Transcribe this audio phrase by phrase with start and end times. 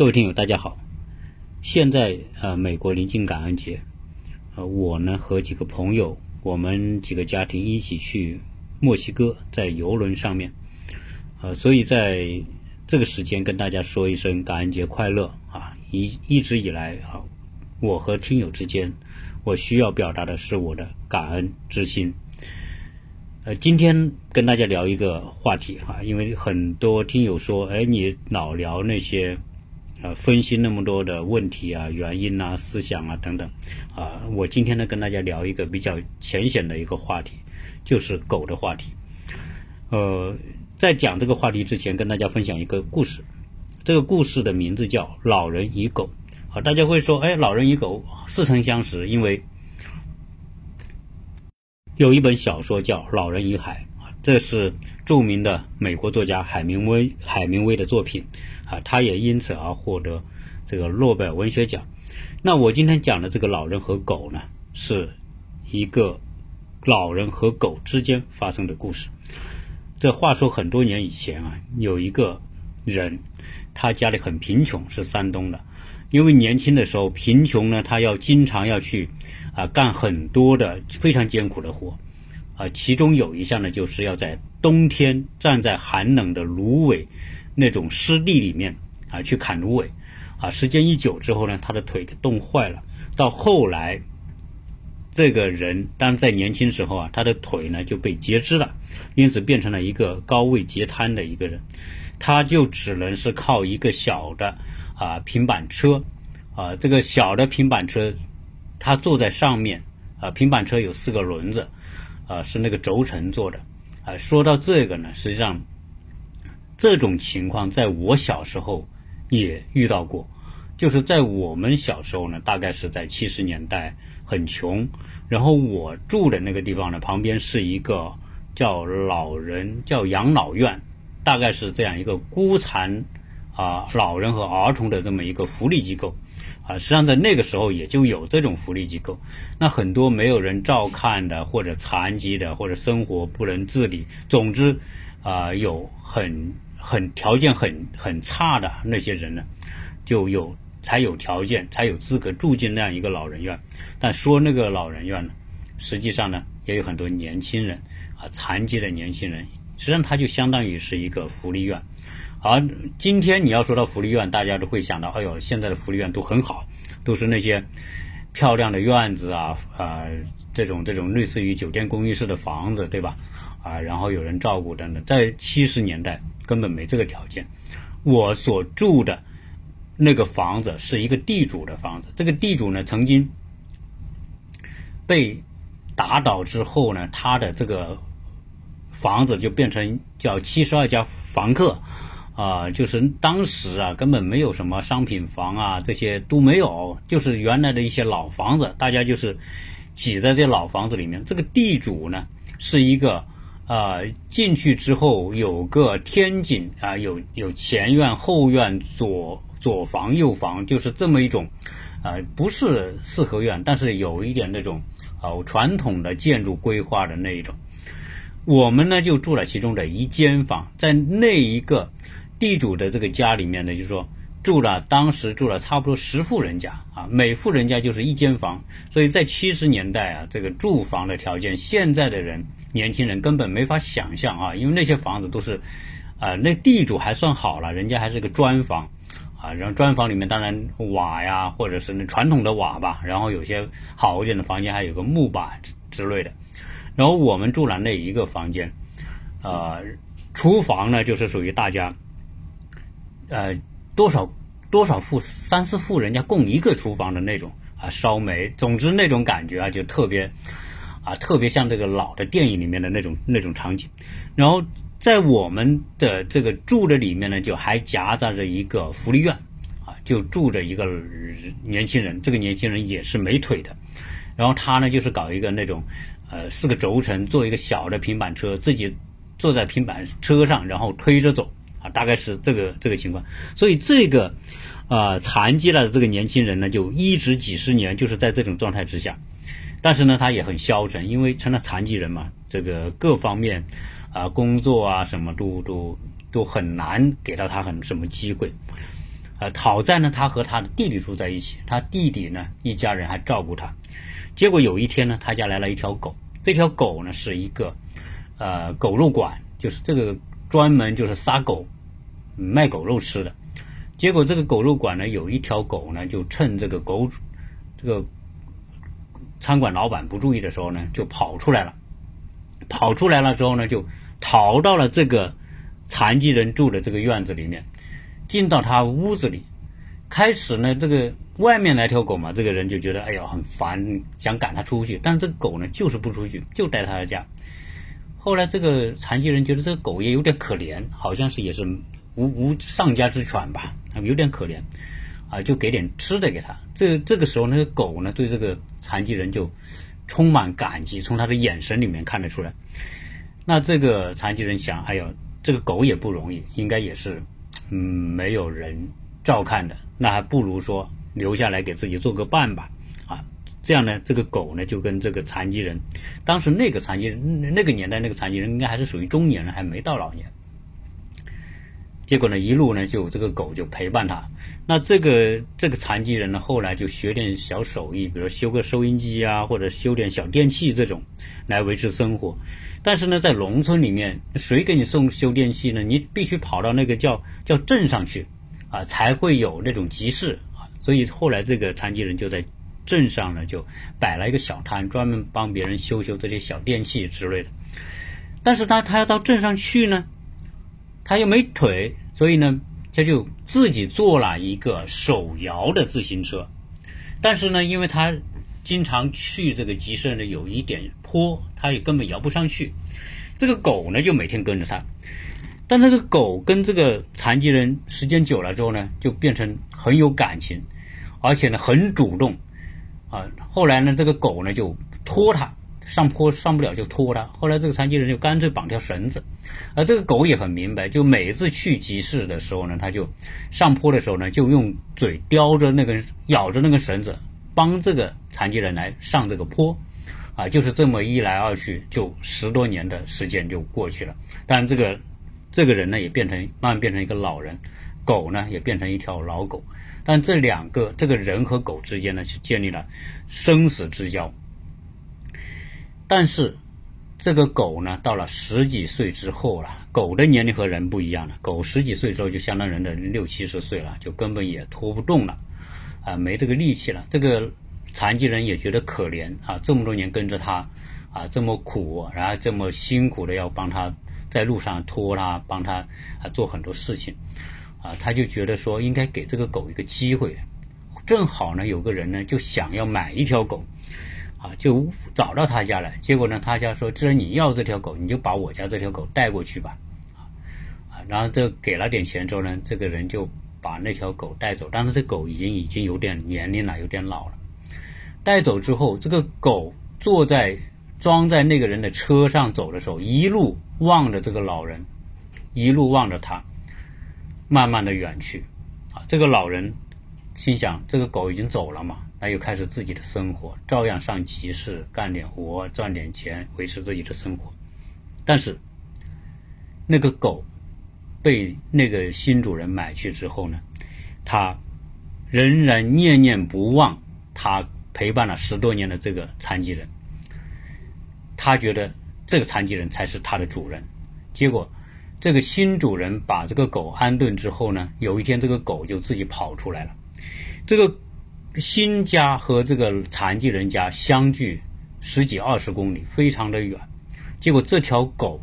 [0.00, 0.78] 各位听友，大家好。
[1.60, 3.82] 现在呃，美国临近感恩节，
[4.56, 8.40] 呃，我呢和几个朋友，我们几个家庭一起去
[8.80, 10.50] 墨西哥，在游轮上面，
[11.42, 12.42] 呃，所以在
[12.86, 15.76] 这个时间跟大家说一声感恩节快乐啊！
[15.90, 17.20] 一一直以来啊，
[17.80, 18.90] 我和听友之间，
[19.44, 22.14] 我需要表达的是我的感恩之心。
[23.44, 29.36] 呃，今天跟大家聊一个话题哈，因为很多听友说，哎，你老聊那些。
[30.02, 33.50] 啊，分析那么多的问题啊、原因啊、思想啊等等，
[33.94, 37.34] 啊，我今天呢跟大家聊一个比较浅显的一个话题，
[37.84, 38.92] 就是狗的话题。
[39.90, 40.34] 呃，
[40.78, 43.22] 在讲这个话题之前，跟大家分享一个故事。
[43.84, 46.10] 这个故事的名字叫《老人与狗》。
[46.56, 49.42] 啊，大家会说，哎，老人与狗似曾相识，因为
[51.96, 53.84] 有一本小说叫《老人与海》。
[54.22, 54.74] 这是
[55.06, 58.26] 著名的美国作家海明威海明威的作品，
[58.70, 60.22] 啊，他也因此而获得
[60.64, 61.82] 这个诺贝尔文学奖。
[62.42, 64.40] 那我今天讲的这个老人和狗呢，
[64.72, 65.10] 是
[65.70, 66.20] 一个
[66.84, 69.08] 老人和狗之间发生的故事。
[69.98, 72.40] 这话说很多年以前啊，有一个
[72.84, 73.18] 人，
[73.74, 75.60] 他家里很贫穷，是山东的。
[76.10, 79.10] 因为年轻的时候贫穷呢，他要经常要去
[79.54, 81.98] 啊干很多的非常艰苦的活。
[82.56, 87.06] 啊，其中有一项呢，就是要在冬天站在寒冷的芦苇
[87.60, 88.74] 那种湿地里面
[89.10, 89.90] 啊去砍芦苇，
[90.40, 92.82] 啊，时间一久之后呢，他的腿给冻坏了。
[93.14, 94.00] 到后来，
[95.12, 98.74] 这个人当在年轻时候啊，他的腿呢就被截肢了，
[99.14, 101.60] 因此变成了一个高位截瘫的一个人，
[102.18, 104.56] 他就只能是靠一个小的
[104.96, 106.02] 啊平板车，
[106.56, 108.12] 啊，这个小的平板车，
[108.78, 109.82] 他坐在上面，
[110.18, 111.68] 啊，平板车有四个轮子。
[112.30, 113.58] 啊，是那个轴承做的，
[114.04, 115.60] 啊，说到这个呢，实际上
[116.80, 118.88] 这种情况在我小时候
[119.28, 120.26] 也遇到过，
[120.78, 124.88] 就是在我们小时候呢，大概是在七十年代，很穷，
[125.28, 128.14] 然后我住的那个地方呢，旁边是一个
[128.54, 130.80] 叫老人叫养老院，
[131.22, 133.04] 大概是这样一个孤残
[133.54, 136.16] 啊老人和儿童的这么一个福利机构。
[136.66, 139.18] 啊，实际上在那个时候也就有这种福利机构，
[139.58, 144.78] 那很多没有人照看的，或者残疾的，或者生活不能自理，总之，
[145.22, 149.44] 啊，有很很条件很很差的那些人呢，
[150.04, 153.58] 就有才有条件，才有资格住进那样一个老人院。
[153.98, 155.32] 但说那个老人院呢，
[155.78, 157.78] 实际上呢，也有很多年轻人
[158.16, 159.46] 啊，残疾的年轻人，
[159.76, 161.82] 实际上它就相当于是一个福利院。
[162.42, 162.66] 而
[162.96, 166.66] 今天你要说到福利院，大家都会想到，哎呦，现在的福利院都很好，
[167.04, 167.62] 都是那些
[168.32, 170.06] 漂亮的院子啊，啊，
[170.54, 173.16] 这种这种类似于酒店公寓式的房子，对吧？
[173.62, 175.04] 啊，然后有人照顾等等。
[175.04, 176.18] 在七十年代
[176.50, 177.46] 根本没这个条件。
[178.02, 179.22] 我所住的
[179.96, 183.30] 那个房子是一个地主的房子，这个地主呢曾经
[185.06, 185.44] 被
[185.94, 187.98] 打倒之后呢，他的这个
[188.90, 191.78] 房子就变成叫七十二家房客。
[192.36, 199.36] 啊，就是当时啊，根本没有什么商品房啊，这些都没有，就是原来的一些老房子，大家就是
[199.94, 201.22] 挤在这老房子里面。
[201.26, 202.26] 这个地主呢，
[202.58, 203.26] 是一个
[203.70, 211.46] 啊，进去之后有个天井啊，有有前院、后院、左左房、右房，就是这么一种
[212.02, 214.82] 啊，不是四合院，但是有一点那种
[215.20, 217.54] 啊传统的建筑规划的那一种。
[218.44, 221.90] 我们呢就住了其中的一间房，在那一个。
[222.40, 224.08] 地主的这个家里面呢，就是说
[224.42, 232.42] 住了，当时住了差不多十户人家啊，每户人家就是一间房，所以在七十年代啊，这个住房的条件，现在的人
[232.72, 235.60] 年轻人根本没法想象啊，因为那些房子都是，
[236.18, 238.88] 啊，那地主还算好了，人家还是个砖房，
[239.38, 246.32] 啊，然后砖房里面当然瓦呀，或者是那传统的瓦吧，然后有些好一点的房间还有个木板之类的，
[246.96, 248.72] 然后我们住了那一个房间，
[249.42, 249.82] 呃，
[250.32, 251.94] 厨房呢就是属于大家。
[253.28, 253.54] 呃，
[253.94, 254.32] 多少
[254.70, 260.30] 多少户三四户人家供一个厨房的那种啊，烧煤，总之那种感觉啊，就特别
[261.02, 263.88] 啊，特别像这个老的电影里面的那种那种场景。
[264.36, 264.62] 然后
[264.98, 269.34] 在我们的这个住的里面呢，就还夹杂着一个福利院
[269.84, 270.86] 啊，就住着一个
[271.64, 273.76] 年轻人，这个年轻人也是没腿的。
[274.36, 275.82] 然后他呢，就是搞一个那种
[276.30, 278.94] 呃四个轴承，做一个小的平板车，自己
[279.38, 281.50] 坐在平板车上，然后推着走。
[281.80, 283.24] 啊，大概是这个这个情况，
[283.56, 284.34] 所以这个，
[284.88, 289.18] 呃，残疾了的这个年轻人呢，就一直几十年就是在这种状态之下，
[289.80, 293.64] 但是呢，他也很消沉，因为成了残疾人嘛，这个各方面，
[294.12, 295.98] 啊，工作啊什么都都
[296.30, 298.52] 都很难给到他很什么机会，
[299.38, 303.74] 呃，好在呢，他和他的弟弟住在一起，他弟弟呢一家人还照顾他。
[304.36, 307.74] 结果有一天呢，他家来了一条狗，这条狗呢是一个
[308.38, 310.16] 呃狗肉馆，就是这个
[310.50, 311.66] 专门就是杀狗、
[312.36, 313.32] 卖狗肉吃的。
[313.96, 317.10] 结果这个狗肉馆呢，有一条狗呢，就趁这个狗
[317.76, 318.04] 这个
[319.40, 321.74] 餐馆老板不注意的时候呢，就跑出来了。
[322.68, 323.84] 跑出来了之后呢，就
[324.20, 325.34] 逃到了这个
[325.88, 327.64] 残疾人住的这个院子里面，
[328.28, 329.44] 进到他屋子里。
[330.08, 335.00] 开始呢，这个外面来条狗嘛，这个人就觉得哎呀很烦，想赶它出去。
[335.02, 337.24] 但是这个狗呢，就是不出去，就待他的家。
[338.20, 341.66] 后来这个残疾人觉得这个狗也有点可怜，好像是也是。
[342.16, 343.72] 无无丧家之犬吧，
[344.02, 344.60] 有点可怜，
[345.30, 346.58] 啊，就给点吃的给他。
[346.74, 349.48] 这这个时候，那个狗呢，对这个残疾人就
[350.08, 352.52] 充满感激，从他的眼神里面看得出来。
[353.46, 355.14] 那这个残疾人想，哎呦，
[355.44, 357.22] 这个狗也不容易，应该也是，
[357.70, 358.88] 嗯，没有人
[359.22, 362.68] 照看的，那还不如说留下来给自己做个伴吧，
[363.62, 365.80] 这样呢，这个狗呢就跟这个残疾人，
[366.24, 370.26] 当时那个残疾人那个年代那个残疾人应该还是属于中年人，还没到老年。
[372.06, 374.28] 结果呢，一路呢就这个狗就陪伴他。
[374.66, 381.02] 那这个这个残疾人呢，后来就学点小手艺，比如修个收音机啊，或者修点小电器这种，
[381.46, 382.36] 来维持生活。
[382.82, 385.84] 但是呢，在农村里面，谁给你送修电器呢？
[385.84, 388.26] 你必须跑到那个叫叫镇上去
[388.70, 390.66] 啊，才会有那种集市啊。
[390.80, 392.44] 所以后来这个残疾人就在
[392.90, 393.64] 镇上呢，就
[394.00, 397.50] 摆了一个小摊，专门帮别人修修这些小电器之类的。
[398.42, 400.06] 但是他他要到镇上去呢？
[401.04, 402.58] 他又没腿，所以呢，
[402.92, 406.48] 他就自己做了一个手摇的自行车。
[407.20, 408.12] 但是呢，因为他
[408.64, 412.72] 经常去这个集市呢，有一点坡，他也根本摇不上去。
[413.38, 414.82] 这个狗呢，就每天跟着他。
[415.68, 420.62] 但这个狗跟这个残疾人时间久了之后呢，就变成很有感情，
[421.20, 422.36] 而且呢，很主动。
[423.10, 425.52] 啊，后来呢，这个狗呢就拖他。
[425.82, 429.24] 上坡上不了就拖他，后来这个残疾人就干脆绑条绳子，
[429.74, 433.08] 而这个狗也很明白，就每次去集市的时候呢，他就
[433.50, 437.16] 上坡的时候呢，就用嘴叼着那根咬着那根绳子，
[437.56, 439.76] 帮这个残疾人来上这个坡，
[440.36, 444.14] 啊，就是这么一来二去，就十多年的时间就过去了。
[444.46, 445.00] 但这个
[445.50, 447.58] 这个人呢，也变成慢慢变成一个老人，
[448.04, 449.64] 狗呢也变成一条老狗，
[450.04, 452.86] 但这两个这个人和狗之间呢，是建立了
[453.28, 454.32] 生死之交。
[456.08, 456.56] 但是，
[457.18, 461.36] 这个狗呢，到了十几岁之后了，狗的年龄和人不一样了。
[461.42, 465.38] 狗十几岁之后就相当人的六七十岁了，就根本也拖不动了，
[466.04, 467.06] 啊，没这个力气了。
[467.10, 467.52] 这个
[467.92, 470.68] 残疾人也觉得可怜啊，这么多年跟着他，
[471.12, 473.94] 啊，这么苦，然后这么辛苦的要帮他
[474.30, 475.86] 在路上拖他，帮他
[476.22, 477.14] 啊做很多事情，
[477.82, 480.36] 啊，他就觉得说应该给这个狗一个机会。
[481.06, 483.64] 正好呢，有个人呢就想要买一条狗。
[484.42, 489.76] 啊，就找到他家来，结果呢，他家说，既然你要这条狗，你就把我家这条狗带过去吧，
[490.16, 490.32] 啊，
[490.88, 493.28] 啊，然后这给了点钱之后呢，这个人就
[493.60, 497.34] 把那条狗带走，但是这狗已经已经有点年龄了，有点老了。
[498.24, 500.56] 带走之后，这个狗坐在
[501.00, 504.86] 装在那个人的车上走的时候，一路望着这个老人，
[505.52, 506.42] 一路望着他，
[507.52, 508.44] 慢慢的远去，
[508.94, 509.74] 啊，这个老人
[510.36, 511.98] 心想，这个狗已经走了嘛。
[512.20, 517.52] 那又开始自己的生活，照样上集市干点活，赚点钱，维持自己的生活。
[518.24, 518.56] 但是，
[519.88, 520.44] 那个狗
[521.22, 523.58] 被那个新主人买去之后呢，
[524.24, 524.56] 他
[525.28, 527.02] 仍然念念不忘
[527.34, 529.88] 他陪伴了十多年的这个残疾人。
[531.36, 531.92] 他觉得
[532.28, 533.82] 这个残疾人才是他的主人。
[534.32, 534.70] 结果，
[535.20, 539.90] 这个新主人把这个狗安顿之后呢，有一天这个狗就自己跑出来了。
[540.66, 540.96] 这个。
[541.56, 544.62] 新家和这个残疾人家相距
[545.00, 546.78] 十几二十公里，非常的远。
[547.40, 548.40] 结果这条狗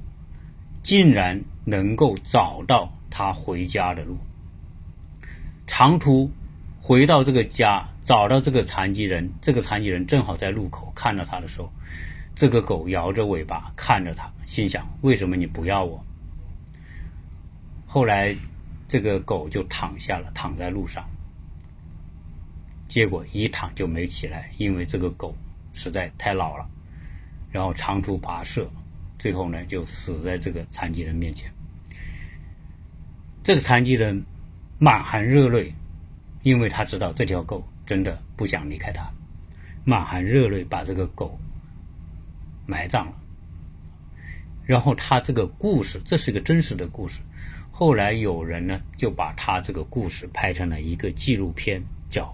[0.83, 4.17] 竟然能够找到他回家的路。
[5.67, 6.29] 长途
[6.81, 11.71] 回到这个家，找到这个残疾人，这个残疾人正好在路口看到他的时候，
[12.35, 16.03] 这个狗摇着尾巴看着他，心想：为什么你不要我？
[17.89, 18.35] 后来
[18.89, 21.09] 这个狗就躺下了，躺在路上。
[22.89, 25.35] 结果一躺就没起来，因为这个狗
[25.73, 26.69] 实在太老了，
[27.49, 28.69] 然后长途跋涉，
[29.17, 31.49] 最后呢就死在这个残疾人面前。
[33.41, 34.25] 这个残疾人
[34.77, 35.73] 满含热泪，
[36.43, 39.09] 因为他知道这条狗真的不想离开他，
[39.85, 41.39] 满含热泪把这个狗
[42.65, 43.13] 埋葬了。
[44.65, 47.21] 然后他这个故事，这是一个真实的故事。
[47.79, 51.79] 后来有人呢就把他这个故事拍成了一个纪录片，
[52.09, 52.23] 叫《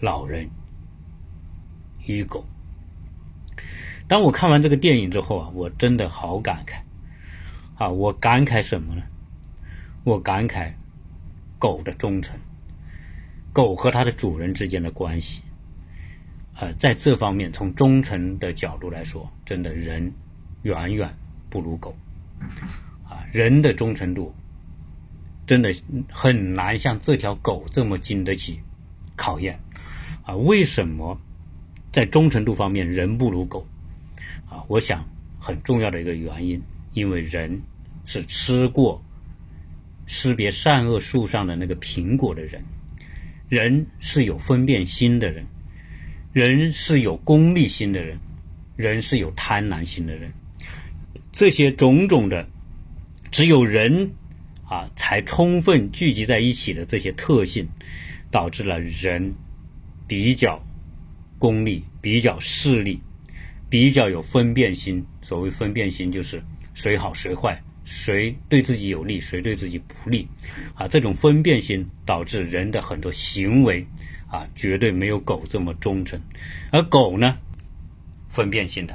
[0.00, 0.50] 老人
[2.04, 2.44] 与狗》。
[4.08, 6.80] 当我看完这个电影之后啊，我真的好感慨
[7.76, 7.88] 啊！
[7.88, 9.04] 我感慨什么呢？
[10.02, 10.72] 我感慨
[11.60, 12.36] 狗的忠诚，
[13.52, 15.42] 狗和它的主人之间的关系。
[16.56, 20.12] 呃，在这方面，从忠诚的角度来说，真的人
[20.64, 21.16] 远远
[21.48, 21.94] 不如狗。
[23.08, 24.34] 啊，人的忠诚度
[25.46, 25.74] 真的
[26.10, 28.60] 很难像这条狗这么经得起
[29.14, 29.58] 考验。
[30.24, 31.20] 啊，为什么
[31.92, 33.66] 在忠诚度方面人不如狗？
[34.50, 36.62] 啊，我想很重要的一个原因，
[36.92, 37.62] 因为人
[38.04, 39.02] 是吃过
[40.06, 42.62] 识别善恶树上的那个苹果的人，
[43.48, 45.46] 人是有分辨心的人。
[46.32, 48.18] 人是有功利心的人，
[48.76, 50.30] 人是有贪婪心的人，
[51.32, 52.46] 这些种种的，
[53.30, 54.12] 只有人
[54.68, 57.66] 啊才充分聚集在一起的这些特性，
[58.30, 59.34] 导致了人
[60.06, 60.62] 比较
[61.38, 63.00] 功利、比较势利、
[63.70, 65.04] 比较有分辨心。
[65.22, 66.42] 所谓分辨心，就是
[66.74, 70.28] 谁好谁坏，谁对自己有利，谁对自己不利
[70.74, 70.86] 啊。
[70.86, 73.86] 这种分辨心导致人的很多行为。
[74.28, 76.20] 啊，绝对没有狗这么忠诚，
[76.72, 77.38] 而狗呢，
[78.28, 78.92] 分辨性的。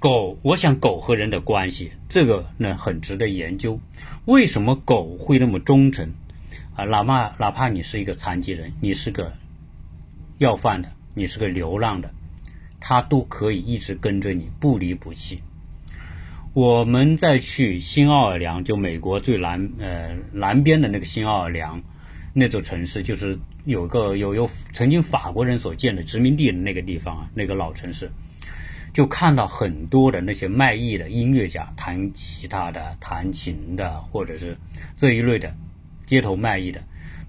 [0.00, 3.78] 狗，我想狗和人的关系，这个呢很值得研究。
[4.24, 6.14] 为什么狗会那么忠诚？
[6.74, 9.34] 啊，哪怕哪怕你是一个残疾人，你是个
[10.38, 12.10] 要饭的，你是个流浪的，
[12.80, 15.42] 它都可以一直跟着你，不离不弃。
[16.54, 21.82] 我们再去新奥尔良，就美国最南呃南边的那个新奥尔良。
[22.32, 28.10] 那座城市就是有个有有曾经法国人所建的殖民地的那个地方啊，那个老城市，
[28.92, 34.56] 就看到很多的那些卖艺的音乐家，弹吉他的、弹琴的，或者是
[34.96, 35.54] 这一类的
[36.06, 36.82] 街头卖艺的，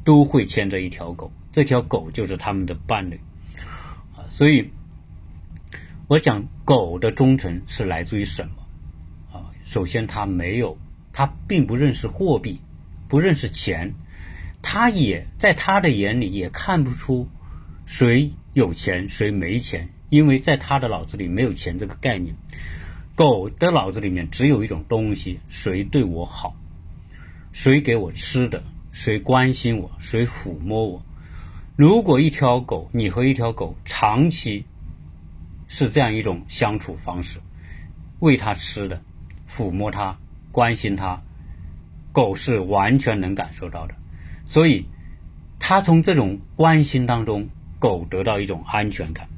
[0.03, 3.19] 都会牵着一条狗，这条狗就是他们的伴侣
[4.15, 4.25] 啊。
[4.29, 4.71] 所以，
[6.07, 9.51] 我讲狗的忠诚是来自于什么啊？
[9.63, 10.77] 首先，它没有，
[11.13, 12.59] 它并不认识货币，
[13.07, 13.93] 不认识钱。
[14.63, 17.27] 他也在他的眼里也看不出
[17.87, 22.35] 谁有钱谁没钱，因为在他的脑子里没有钱这个概念。
[23.15, 26.53] 狗的脑子里面只有一种东西：谁对我好，
[27.51, 31.01] 谁给我吃的，谁关心我，谁抚摸我。
[31.77, 34.65] 如果一条狗，你和一条狗长期
[35.67, 37.39] 是这样一种相处方式，
[38.19, 39.01] 喂它吃的，
[39.49, 40.17] 抚摸它，
[40.51, 41.21] 关心它，
[42.11, 43.95] 狗是完全能感受到的。
[44.45, 44.85] 所以，
[45.57, 47.47] 它从这种关心当中，
[47.79, 49.29] 狗得到一种安全感。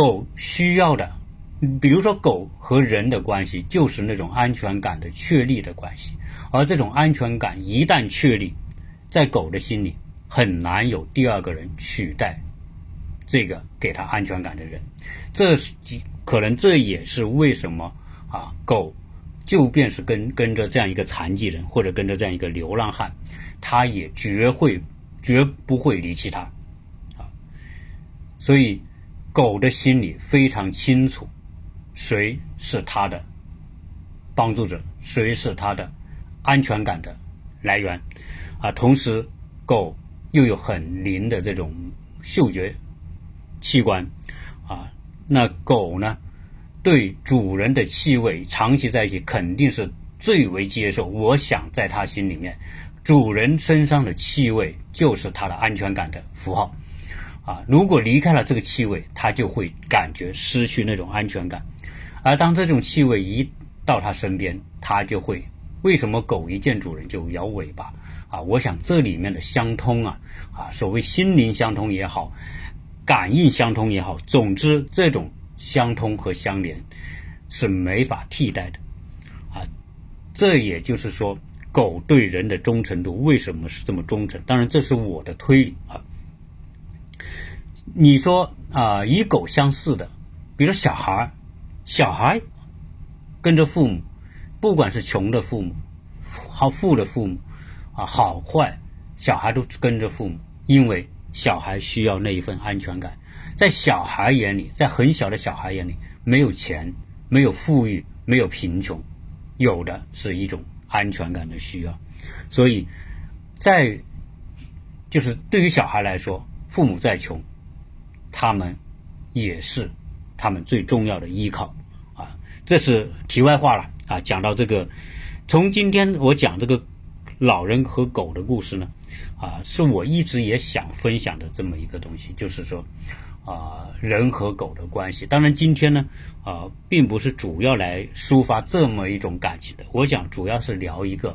[0.00, 1.12] 狗需要的，
[1.78, 6.14] 比如说狗和人的关系，就是那种安全感的确立的关系。
[6.50, 8.54] 而这种安全感一旦确立，
[9.10, 9.94] 在狗的心里，
[10.26, 12.40] 很难有第二个人取代
[13.26, 14.80] 这个给他安全感的人。
[15.34, 15.74] 这是
[16.24, 17.92] 可能，这也是为什么
[18.30, 18.94] 啊，狗
[19.44, 23.12] 就便是跟跟着这样一个残疾人，或者跟着这样一个流浪汉。
[23.60, 24.80] 他也绝会
[25.20, 26.40] 绝不会离弃他，
[27.18, 27.28] 啊，
[28.38, 28.80] 所以
[29.32, 31.28] 狗的心里非常清楚，
[31.94, 33.24] 谁是它的
[34.34, 35.92] 帮助者，谁是它的
[36.42, 37.16] 安全感的
[37.62, 38.00] 来源，
[38.60, 39.28] 啊，同时
[39.64, 39.96] 狗
[40.32, 41.72] 又有很灵的这种
[42.22, 42.74] 嗅觉
[43.60, 44.06] 器官，
[44.66, 44.90] 啊，
[45.28, 46.18] 那狗呢，
[46.82, 52.58] 对主人的气味长期在一起肯定是最为接受，我想在他心里面。
[53.02, 56.74] 主人身上的气味就是他的安全感的符号，
[57.50, 61.60] 啊，如果离开了这个气味，他就会感觉失去那种安全感。
[62.22, 63.50] 而当这种气味一
[63.84, 65.42] 到他身边，他就会
[65.82, 67.92] 为什么狗一见主人就摇尾巴？
[68.28, 70.16] 啊，我想这里面的相通啊，
[70.52, 72.32] 啊，所谓心灵相通也好，
[73.04, 76.80] 感应相通也好，总之这种相通和相连
[77.48, 78.78] 是没法替代的，
[79.52, 79.66] 啊，
[80.32, 81.36] 这也就是说。
[81.72, 84.42] 狗对人的忠诚度为什么是这么忠诚？
[84.44, 86.02] 当然，这是我的推理啊。
[87.94, 90.08] 你说啊，与狗相似的，
[90.56, 91.32] 比如小孩
[91.84, 92.40] 小孩
[93.40, 94.00] 跟着父母，
[94.60, 95.74] 不管是穷的父母、
[96.48, 97.38] 好富的父母
[97.94, 98.78] 啊，好坏，
[99.16, 103.16] 小孩都跟着父母，因为小孩需要那一份安全感。
[103.56, 106.92] 在小孩眼里，在很小的小孩眼里，没有钱，
[107.28, 109.02] 没有富裕，没有贫穷，
[109.56, 110.62] 有的是一种。
[110.92, 111.96] 安全感的需要，
[112.48, 112.88] 所以，
[113.54, 113.96] 在
[115.08, 117.40] 就是对于小孩来说，父母再穷，
[118.32, 118.76] 他们
[119.32, 119.90] 也是
[120.36, 121.74] 他们最重要的依靠
[122.14, 122.36] 啊。
[122.64, 124.20] 这是题外话了啊。
[124.20, 124.88] 讲到这个
[125.48, 126.82] 从今天我讲这个
[127.38, 128.88] 老人和狗的故事呢，
[129.40, 132.84] 啊，是我一直也想分享的这么一个东西，就是说，
[133.46, 135.24] 啊，人和狗的关系。
[135.24, 136.04] 当然，今天呢，
[136.44, 139.84] 啊，并不是主要来抒发这么一种感情的。
[139.90, 141.34] 我讲主要是聊一个，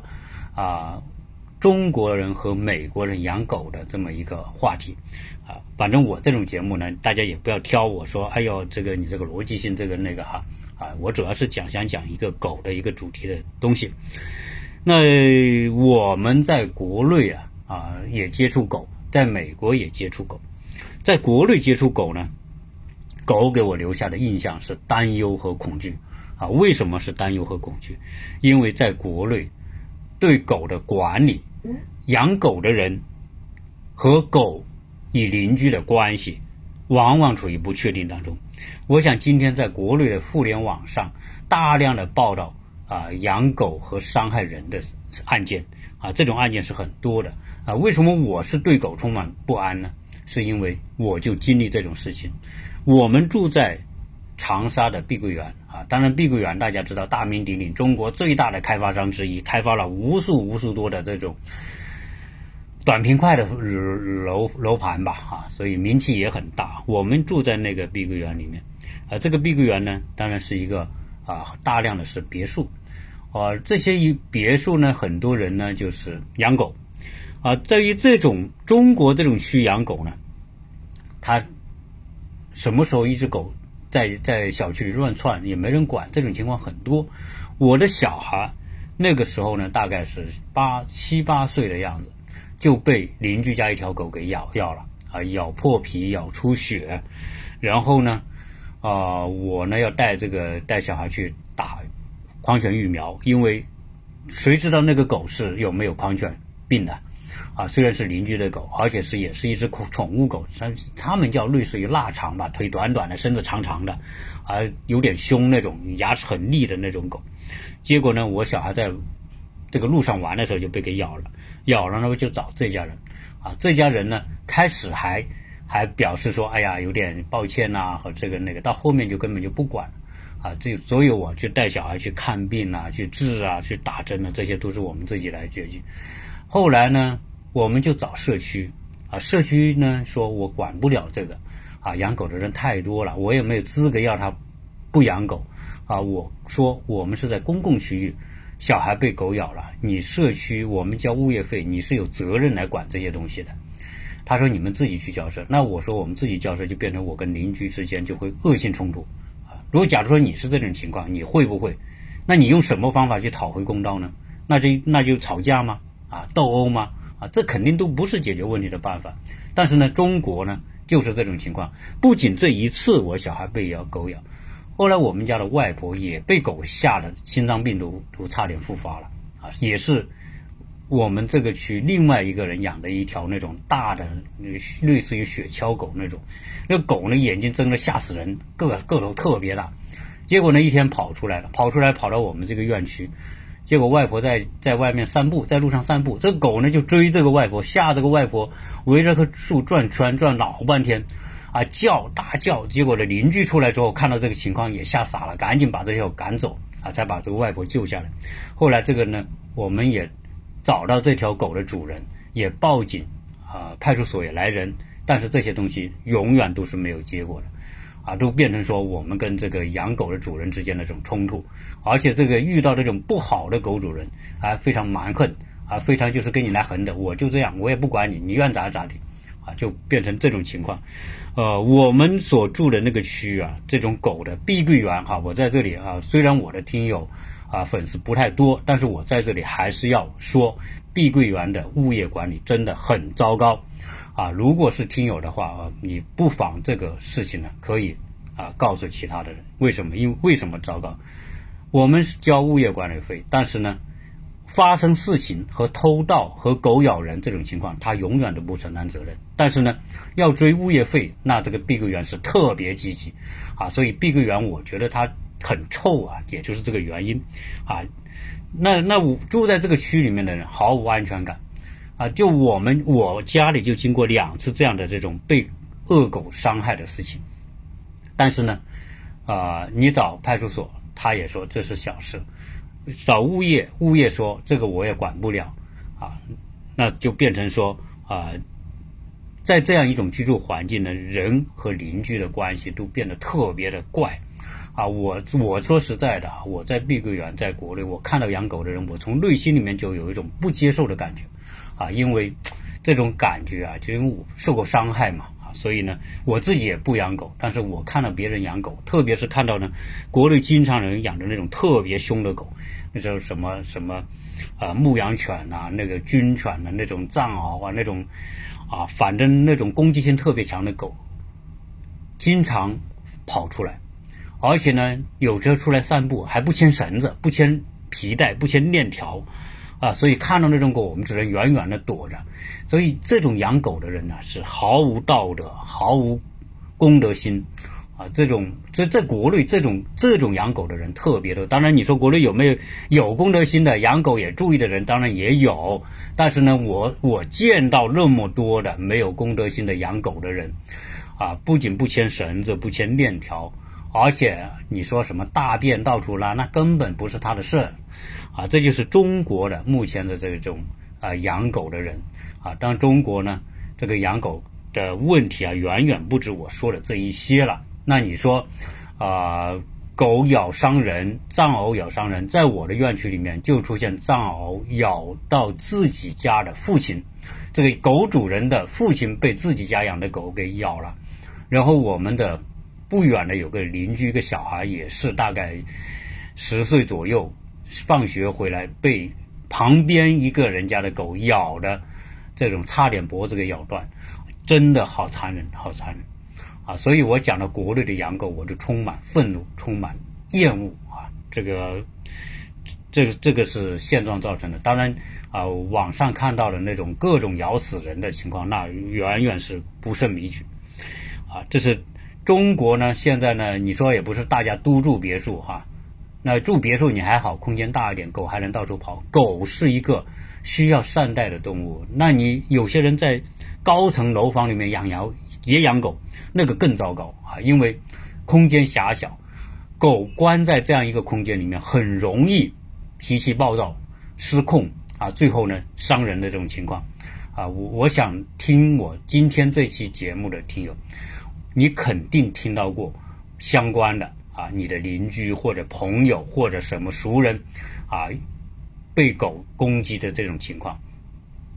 [0.54, 1.02] 啊，
[1.66, 4.94] 中国人和美国人养狗的这么一个话题。
[5.48, 10.44] 啊，反正我这种节目呢，大家也不要挑我说，哎呦，这个你这个逻辑性，这个那个哈，
[10.78, 13.92] 啊，我主要是讲想讲一个狗的一个主题的东西。
[14.84, 20.40] 那我们在国内啊啊也接触狗，在美国也接触狗，
[21.02, 22.28] 在国内接触狗呢，
[23.24, 25.96] 狗给我留下的印象是担忧和恐惧
[26.38, 26.46] 啊。
[26.46, 27.98] 为什么是担忧和恐惧？
[28.40, 29.48] 因为在国内
[30.20, 31.42] 对狗的管理，
[32.06, 33.00] 养狗的人
[33.94, 34.64] 和狗。
[35.12, 36.40] 与邻居的关系
[36.88, 38.36] 往往处于不确定当中。
[38.86, 41.12] 我想今天在国内的互联网上
[41.48, 42.54] 大量的报道
[42.86, 44.82] 啊养狗和伤害人的
[45.24, 45.64] 案件
[45.96, 47.32] 啊，这种案件是很多的
[47.64, 47.74] 啊。
[47.76, 49.90] 为什么我是对狗充满不安呢？
[50.26, 52.32] 是因为我就经历这种事情。
[52.84, 53.78] 我们住在
[54.36, 61.36] 长沙的碧桂园啊，当然碧桂园大家知道大名鼎鼎，中国最大的开发商之一，开发了无数无数多的这种。
[62.84, 66.84] 短平快的楼楼盘吧，啊，所以名气也很大。
[66.86, 68.62] 我们住在那个碧桂园里面，
[69.10, 70.88] 啊，这个碧桂园呢，当然是一个
[71.24, 72.70] 啊，大量的是别墅，
[73.32, 76.76] 啊，这些一别墅呢，很多人呢就是养狗，
[77.42, 80.12] 啊，在于这种中国这种区养狗呢，
[81.20, 81.44] 他
[82.54, 83.52] 什么时候一只狗
[83.96, 87.08] 在在小区里乱窜也没人管，这种情况很多。
[87.56, 88.52] 我的小孩
[88.98, 92.12] 那个时候呢，大概是八七八岁的样子。
[92.58, 97.02] 就被邻居家一条狗给咬咬了啊，咬破皮，咬出血，
[97.60, 98.22] 然后呢，
[98.80, 101.80] 啊，我呢要带这个带小孩去打
[102.40, 103.66] 狂犬疫苗，因为
[104.28, 106.98] 谁知道那个狗是有没有狂犬病的
[107.54, 107.68] 啊？
[107.68, 113.98] 虽然是邻居的狗，而且是也是一只宠物狗，它它们叫类似于腊肠吧，腿短短的，身子长长的，
[114.44, 117.22] 啊，有点凶那种，牙齿很利的那种狗。
[117.82, 118.90] 结果呢，我小孩在
[119.70, 121.24] 这个路上玩的时候就被给咬了。
[121.66, 122.96] 咬了呢，就找这家人，
[123.42, 125.24] 啊，这家人呢，开始还
[125.66, 129.90] 还表示说，哎呀，有点抱歉呐，和这个那个，到后面就根本就不管，
[130.40, 135.82] 啊，这所以我去带小孩去看病啊，去治啊，去打针啊，这些都是我们自己来决定。
[136.46, 137.18] 后来呢，
[137.56, 138.70] 我们就找社区，
[139.08, 141.38] 啊，社区呢说我管不了这个，
[141.80, 144.36] 啊，养狗的人太多了，我也没有资格要他
[144.90, 145.46] 不养狗，
[145.86, 148.14] 啊，我说我们是在公共区域。
[148.58, 153.52] 小孩被狗咬了，你社区我们交物业费，你是有责任来管这些东西的。
[154.26, 159.06] 他说你们自己去交涉，那我说我们自己交涉就变成我跟邻居之间就会恶性冲突
[159.46, 159.64] 啊。
[159.72, 161.78] 如果假如说你是这种情况，你会不会？
[162.26, 164.12] 那你用什么方法去讨回公道呢？
[164.46, 165.80] 那就那就吵架吗？
[166.10, 166.90] 啊，斗殴吗？
[167.18, 169.16] 啊，这肯定都不是解决问题的办法。
[169.54, 174.22] 但是呢，中国呢就是这种情况，不仅这一次我小孩被咬狗咬。
[174.76, 179.08] 后来我们家的外婆也被狗吓得心脏病都都差点复发了
[179.40, 179.48] 啊！
[179.58, 180.08] 也是
[180.88, 184.06] 我们这个区另外一个人养的一条那种大的
[184.82, 186.20] 类似于雪橇狗那种，
[186.68, 189.72] 那狗呢眼睛睁得吓死人，个个头特别大。
[190.26, 193.08] 结果呢一天跑出来了，跑出来跑到我们这个院区，
[193.66, 198.50] 结果外婆在在外面散步，在路上散步，这个狗呢就追这个外婆，吓这个外婆
[198.86, 201.04] 围着棵树转圈转老半天。
[201.52, 208.10] 啊叫大叫，结果呢邻居出来之后看到这个情况也吓傻了，赶紧把这条狗赶走啊，才把这个外婆救下来。
[208.54, 209.24] 后来这个呢，
[209.54, 210.10] 我们也
[210.64, 212.02] 找到这条狗的主人，
[212.34, 213.06] 也报警
[213.46, 214.74] 啊，派出所也来人，
[215.06, 217.46] 但是这些东西永远都是没有结果的，
[218.06, 221.44] 啊，都变成说我们跟这个养狗的主人之间的这种冲突，
[221.82, 224.06] 而且这个遇到这种不好的狗主人
[224.40, 225.34] 啊，非常蛮横
[225.68, 228.94] 啊，非常就是跟你来横的，我就这样，我也不管你，你愿咋咋地。
[229.46, 230.82] 啊，就变成这种情况，
[231.36, 237.08] 呃，我们所住的那个区域啊，这种狗的碧桂园哈，我在这里啊，虽然我的听友
[237.48, 240.58] 啊粉丝不太多，但是我在这里还是要说，
[240.92, 243.62] 碧桂园的物业管理真的很糟糕，
[244.16, 247.96] 啊，如果是听友的话啊，你不妨这个事情呢，可以
[248.34, 249.96] 啊告诉其他的人，为什么？
[249.96, 250.98] 因为为什么糟糕？
[251.70, 253.78] 我们是交物业管理费，但是呢。
[254.48, 259.16] 发生事情和偷盗和狗咬人这种情况，他永远都不承担责任。
[259.34, 259.76] 但是呢，
[260.14, 263.12] 要追物业费，那这个碧桂园是特别积极
[263.56, 263.68] 啊。
[263.68, 267.22] 所以碧桂园我觉得它很臭啊，也就是这个原因
[267.66, 267.82] 啊。
[268.52, 271.40] 那那我住在这个区里面的人毫无安全感
[271.96, 272.08] 啊。
[272.08, 275.48] 就我们我家里就经过两次这样的这种被
[275.88, 277.20] 恶狗伤害的事情，
[278.16, 278.60] 但是呢，
[279.24, 282.20] 啊，你找派出所，他也说这是小事。
[283.04, 285.52] 找物业，物业说这个我也管不了
[285.98, 286.18] 啊，
[286.76, 288.32] 那就变成说啊，
[289.42, 294.20] 在这样一种居住环境呢，人和邻居的关系都变得特别的怪
[294.72, 294.86] 啊。
[294.86, 301.24] 我我说实在的，我在碧桂园，在国内，我看到养狗的人，我从内心里面就有一种不接受的感觉
[301.76, 302.32] 啊，因为
[302.82, 305.52] 这种感觉啊，就因为我受过伤害嘛啊。
[305.52, 309.70] 所以呢，我自己也不养狗，但是我看到别人养狗，特别是看到呢，
[310.10, 312.52] 国内经常人养的那种特别凶的狗，
[312.92, 314.04] 那种什么什么，
[314.58, 318.04] 啊牧羊犬呐，那个军犬的那种藏獒啊，那种
[318.70, 320.94] 啊，反正那种攻击性特别强的狗，
[322.18, 322.78] 经常
[323.26, 323.78] 跑出来，
[324.40, 329.24] 而且呢，有时候出来散步还不牵绳子，不牵皮带，不牵链条。
[329.86, 332.18] 啊，所以看到那种狗，我们只能远远的躲着。
[332.66, 336.20] 所以这种养狗的人呢，是毫无道德、毫无
[336.76, 337.44] 公德心
[337.96, 338.08] 啊。
[338.12, 341.46] 这种在在国内，这种这种养狗的人特别多。
[341.46, 342.56] 当然，你说国内有没有
[342.88, 344.84] 有公德心的养狗也注意的人？
[344.84, 345.84] 当然也有。
[346.16, 350.54] 但是呢，我我见到那么多的没有公德心的养狗的人
[351.16, 353.52] 啊，不仅不牵绳子、不牵链条，
[353.92, 357.74] 而且你说什么大便到处拉，那根本不是他的事儿。
[358.36, 360.58] 啊，这就是中国的目前的这种
[361.00, 361.98] 啊养狗的人
[362.42, 362.54] 啊。
[362.60, 363.40] 当，中国呢
[363.78, 364.42] 这个养狗
[364.74, 367.62] 的问题啊，远远不止我说的这一些了。
[367.86, 368.46] 那你说
[368.98, 369.58] 啊，
[369.94, 377.02] 狗咬伤人，藏獒咬伤人，在我的院区里面就出现藏獒咬到自己家的父亲，
[377.54, 380.94] 这个狗主人的父亲被自己家养的狗给咬了。
[381.48, 382.42] 然后我们的
[382.90, 385.56] 不远的有个邻居，一个小孩也是大概
[386.34, 387.32] 十岁左右。
[387.68, 389.10] 放学回来被
[389.48, 391.82] 旁边一个人家的狗咬的，
[392.34, 393.88] 这种差点脖子给咬断，
[394.46, 396.04] 真的好残忍，好残忍
[396.64, 396.76] 啊！
[396.76, 399.96] 所以我讲到国内的养狗，我就充满愤怒，充满
[400.32, 401.10] 厌恶啊！
[401.30, 401.84] 这个，
[402.90, 404.58] 这个，这个是现状造成的。
[404.58, 404.94] 当然
[405.30, 410.44] 啊，网上看到的那种各种咬死人的情况，那远远是不胜枚举
[411.28, 411.46] 啊！
[411.50, 411.82] 这是
[412.24, 415.66] 中国呢，现在呢，你说也不是大家都住别墅哈。
[416.26, 419.00] 那住别墅你还好，空间大一点，狗还能到处跑。
[419.12, 420.04] 狗是一个
[420.42, 421.86] 需要善待的动物。
[421.94, 423.22] 那你有些人在
[423.62, 425.96] 高层楼房里面养羊也养狗，
[426.32, 427.80] 那个更糟糕啊，因为
[428.24, 429.16] 空间狭小，
[429.78, 432.52] 狗关在这样一个空间里面，很容易
[432.98, 433.76] 脾气暴躁、
[434.16, 436.84] 失控啊，最后呢伤人的这种情况
[437.36, 437.46] 啊。
[437.46, 440.74] 我我想听我今天这期节目的听友，
[441.54, 442.92] 你肯定听到过
[443.38, 444.10] 相关的。
[444.36, 447.40] 啊，你的邻居或者朋友或者什么熟人，
[447.88, 448.10] 啊，
[448.92, 450.78] 被狗攻击的这种情况，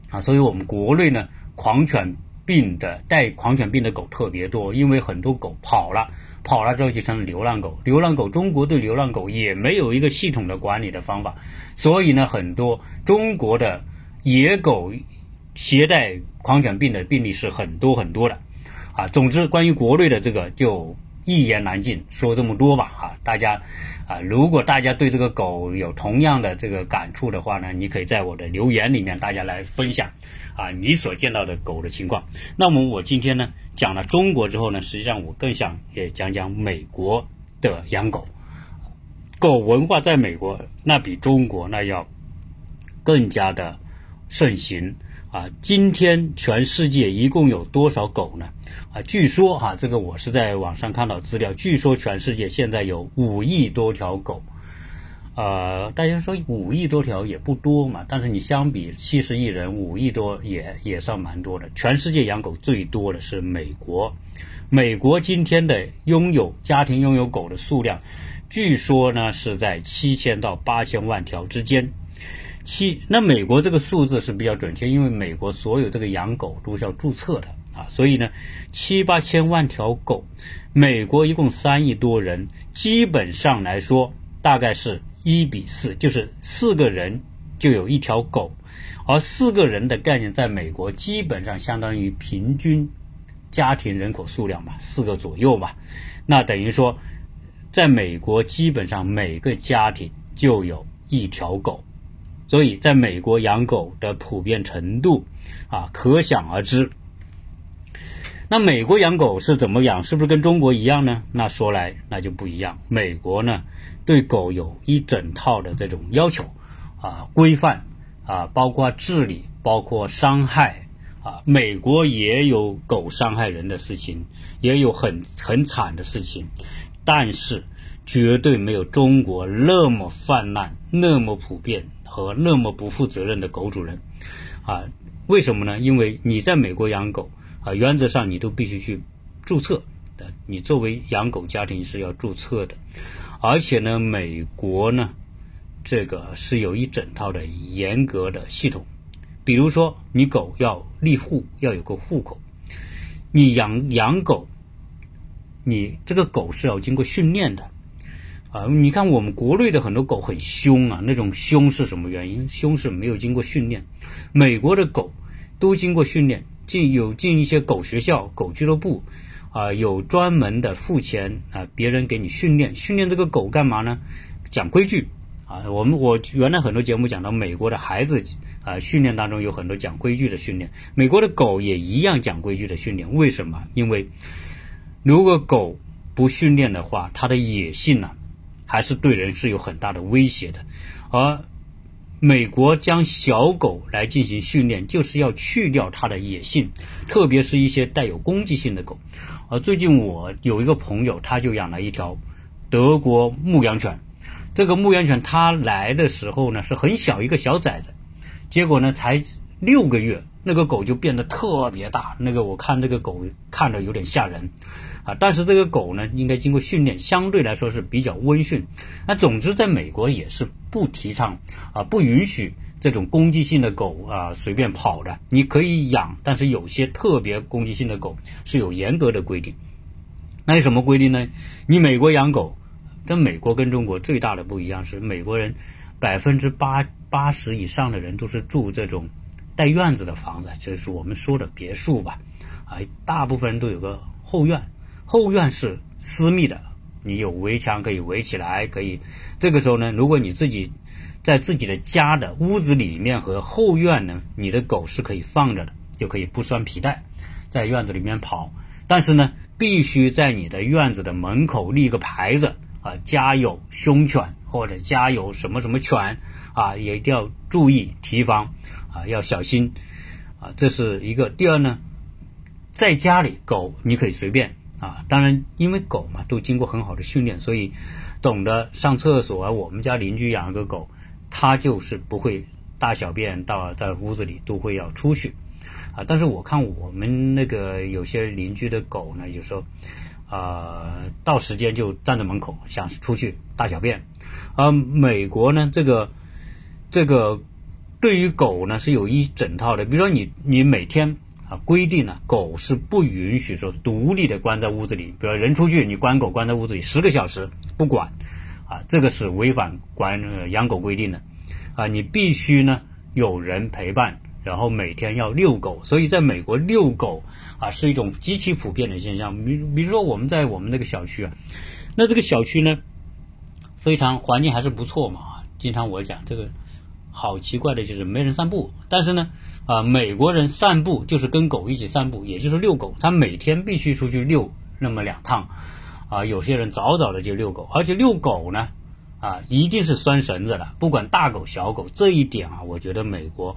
[0.08, 2.16] 啊，所以我们国内呢，狂犬
[2.46, 6.08] 病的带狂犬病的狗特别多，因为很多狗跑了，
[6.42, 7.78] 跑了之后就成了流浪狗。
[7.84, 11.34] 流浪狗，中国对流浪狗也没有一个系统的管理的方法，
[11.76, 13.84] 所以呢，很多中国的
[14.22, 14.90] 野狗
[15.54, 18.40] 携带狂犬病的病例是很多很多的，
[18.94, 20.96] 啊，总之关于国内的这个就。
[21.30, 23.62] 一言难尽，说这么多吧，哈，大家，
[24.08, 30.10] 啊，如果大家对这个狗有同样的这个感触的话呢，你可以在我的留言里面，大家来分享，
[30.56, 32.24] 啊，你所见到的狗的情况。
[32.56, 37.28] 那么我今天呢讲了中国之后呢，实际上我更想也讲讲美国
[37.60, 38.26] 的养狗，
[39.38, 42.08] 狗文化在美国那比中国那要
[43.04, 43.78] 更加的
[44.28, 44.96] 盛行。
[45.32, 48.48] 啊，今天全世界一共有多少狗呢？
[48.92, 54.42] 啊，据说哈，这个我是在网上看到资料，据说全世界现在有五亿多条狗。
[55.36, 61.70] 呃，大家说五亿多条也不多嘛，但是你相比七十亿人，五亿多也也算蛮多的。
[61.74, 64.14] 全世界养狗最多的是美国，
[64.68, 68.02] 美国今天的拥有家庭拥有狗的数量，
[68.50, 71.90] 据说呢是在七千到八千万条之间。
[72.64, 78.30] 七，那美国这个数字是比较准确，因为美国所有这个养狗都是要注册的啊，所以呢，
[78.72, 80.24] 七八千万条狗，
[80.72, 87.20] 美国一共三亿多人，基本上来说大概是一比四，就是四个人
[87.58, 88.52] 就有一条狗，
[89.06, 92.90] 而四个人的概念在美国基本上相当于平均
[93.50, 95.76] 家庭人口数量吧，四个左右吧，
[96.26, 96.98] 那等于说，
[97.72, 101.84] 在美国基本上每个家庭就有一条狗。
[102.48, 105.24] 所以，在美国养狗的普遍程度，
[105.68, 106.90] 啊，可想而知。
[108.52, 110.02] 那美国养狗是怎么养？
[110.02, 111.22] 是不是跟中国一样呢？
[111.30, 112.80] 那说来那就不一样。
[112.88, 113.62] 美国呢，
[114.04, 116.50] 对狗有一整套的这种要求，
[117.00, 117.86] 啊，规范，
[118.26, 120.88] 啊，包括治理，包括伤害，
[121.22, 124.26] 啊，美国也有狗伤害人的事情，
[124.60, 126.48] 也有很很惨的事情。
[127.04, 127.62] 但是
[128.04, 134.00] 绝对没有中国那么泛滥、那么普遍和那么不负责任的狗主人
[134.66, 134.86] 啊。
[135.28, 135.78] 为什么呢？
[135.78, 137.30] 因为你在美国养狗
[137.62, 139.00] 啊，原则上你都必须去
[139.44, 139.82] 注册
[140.16, 140.32] 的。
[140.46, 142.76] 你作为养狗家庭是要注册的，
[143.40, 145.10] 而且呢，美国呢，
[145.84, 148.86] 这个是有一整套的严格的系统。
[149.44, 152.40] 比如说，你狗要立户，要有个户口。
[153.32, 154.48] 你养养狗，
[155.64, 157.70] 你这个狗是要经过训练的
[158.50, 158.66] 啊。
[158.66, 162.48] 你看我们国内的很多狗很凶啊，那种凶是什么原因？
[162.48, 163.84] 凶是没有经过训练。
[164.32, 165.12] 美国的狗
[165.58, 169.02] 都经过训练，进有进一些狗学校、狗俱乐部
[169.50, 172.76] 啊，有专门的付钱啊，别人给你训练。
[172.76, 173.98] 训练这个狗干嘛呢？
[174.50, 175.08] 讲规矩
[175.46, 175.68] 啊。
[175.68, 178.22] 我们我原来很多节目讲到美国的孩子。
[178.62, 183.14] 啊，训练当中有很多讲规矩的训练，美国的狗也一样讲规矩的训练。
[183.14, 183.64] 为什么？
[183.72, 184.10] 因为
[185.02, 185.78] 如果狗
[186.14, 188.10] 不训练的话，它的野性呢，
[188.66, 190.66] 还是对人是有很大的威胁的。
[191.10, 191.42] 而
[192.22, 196.70] 美国将小狗来进行训练，就是要去掉它的野性，
[197.08, 198.98] 特别是一些带有攻击性的狗。
[199.48, 202.18] 而最近我有一个朋友，他就养了一条
[202.68, 204.00] 德国牧羊犬。
[204.54, 207.94] 这个牧羊犬它来的时候呢，是很小一个小崽子。
[208.50, 209.24] 结果呢，才
[209.58, 212.16] 六个月，那个狗就变得特别大。
[212.18, 214.50] 那个我看这个狗看着有点吓人，
[215.18, 218.66] 但是这个狗呢，应该经过训练，相对来说是比较温驯。
[219.06, 221.38] 那总之，在美国也是不提倡
[221.72, 225.18] 啊，不允许这种攻击性的狗啊随便跑的。
[225.28, 229.54] 你可以养，但是有些特别攻击性的狗是有严格的规定。
[230.44, 231.26] 那有什么规定呢？
[231.66, 232.56] 你美国养狗，
[233.06, 235.54] 跟美国跟中国最大的不一样是美国人。
[236.00, 239.10] 百分之八八十以上的人都是住这种
[239.54, 242.18] 带院子的房子，就是我们说的别墅吧，
[242.64, 244.62] 啊，大部分人都有个后院，
[245.12, 246.60] 后院是私密的，
[247.02, 249.00] 你有围墙可以围起来，可以。
[249.40, 250.70] 这个时候呢，如果你自己
[251.24, 257.02] 在自己的家的屋子里面和后院呢，你的狗是可以放着的，就可以不拴皮带，
[257.48, 258.52] 在院子里面跑。
[258.86, 264.36] 但是呢，必须在你的院子的门口立一个牌子啊，家有凶犬。
[264.46, 266.18] 或者家有什么什么犬
[266.54, 268.54] 啊，也一定要注意提防
[268.92, 269.72] 啊，要小心
[270.40, 271.30] 啊，这是一个。
[271.30, 271.78] 第二呢，
[272.74, 277.72] 在家里狗你可以随便啊，当然因为狗嘛都经过很好的训练，所以
[278.22, 279.50] 懂得上厕所啊。
[279.50, 280.88] 我们家邻居养了个狗，
[281.28, 282.46] 它就是不会
[282.78, 285.34] 大小便到在屋子里都会要出去
[285.94, 286.04] 啊。
[286.08, 289.64] 但是我看我们那个有些邻居的狗呢，有时候
[290.30, 294.06] 啊到时间就站在门口想出去大小便。
[294.56, 296.10] 而美国呢，这个
[296.90, 297.42] 这个
[298.00, 301.18] 对于狗呢是有一整套的，比如说你你每天
[301.50, 308.12] 啊规定呢狗是不允许说独立的关在屋子里，比如人出去你关狗关在屋子里十个小时不管
[308.66, 311.20] 啊，这个是违反管养狗规定的
[311.74, 312.80] 啊，你必须呢
[313.12, 317.22] 有人陪伴，然后每天要遛狗，所以在美国遛狗
[317.58, 319.44] 啊是一种极其普遍的现象。
[319.44, 321.32] 比比如说我们在我们那个小区啊，
[321.96, 322.78] 那这个小区呢。
[323.82, 325.20] 非常环境还是不错嘛，
[325.58, 326.50] 经常我讲这个
[327.10, 329.30] 好奇怪的就是没人散步，但是呢，
[329.66, 335.48] 啊美国人散步就是跟狗一起散步，也就是遛狗，他每天必须出去遛那么两趟，
[336.08, 338.68] 啊有些人早早的就遛狗，而且遛狗呢，
[339.20, 343.56] 啊一定是拴绳子的，不管大狗小狗，这一点啊，我觉得美国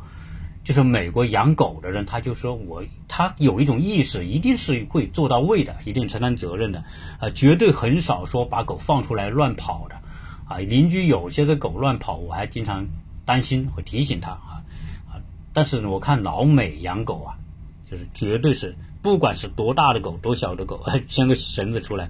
[0.63, 6.83] 就是美国养狗的人，他就说我他有一种意识，一定是会做到位的，一定承担责任的，
[7.19, 9.95] 啊绝对很少说把狗放出来乱跑的。
[10.45, 12.85] 啊，邻居有些的狗乱跑，我还经常
[13.23, 14.52] 担心和提醒他啊！
[15.53, 17.37] 但是呢，我看老美养狗啊，
[17.89, 22.09] 就是绝对是不管是多大的狗、多小的狗， 牵个绳子出来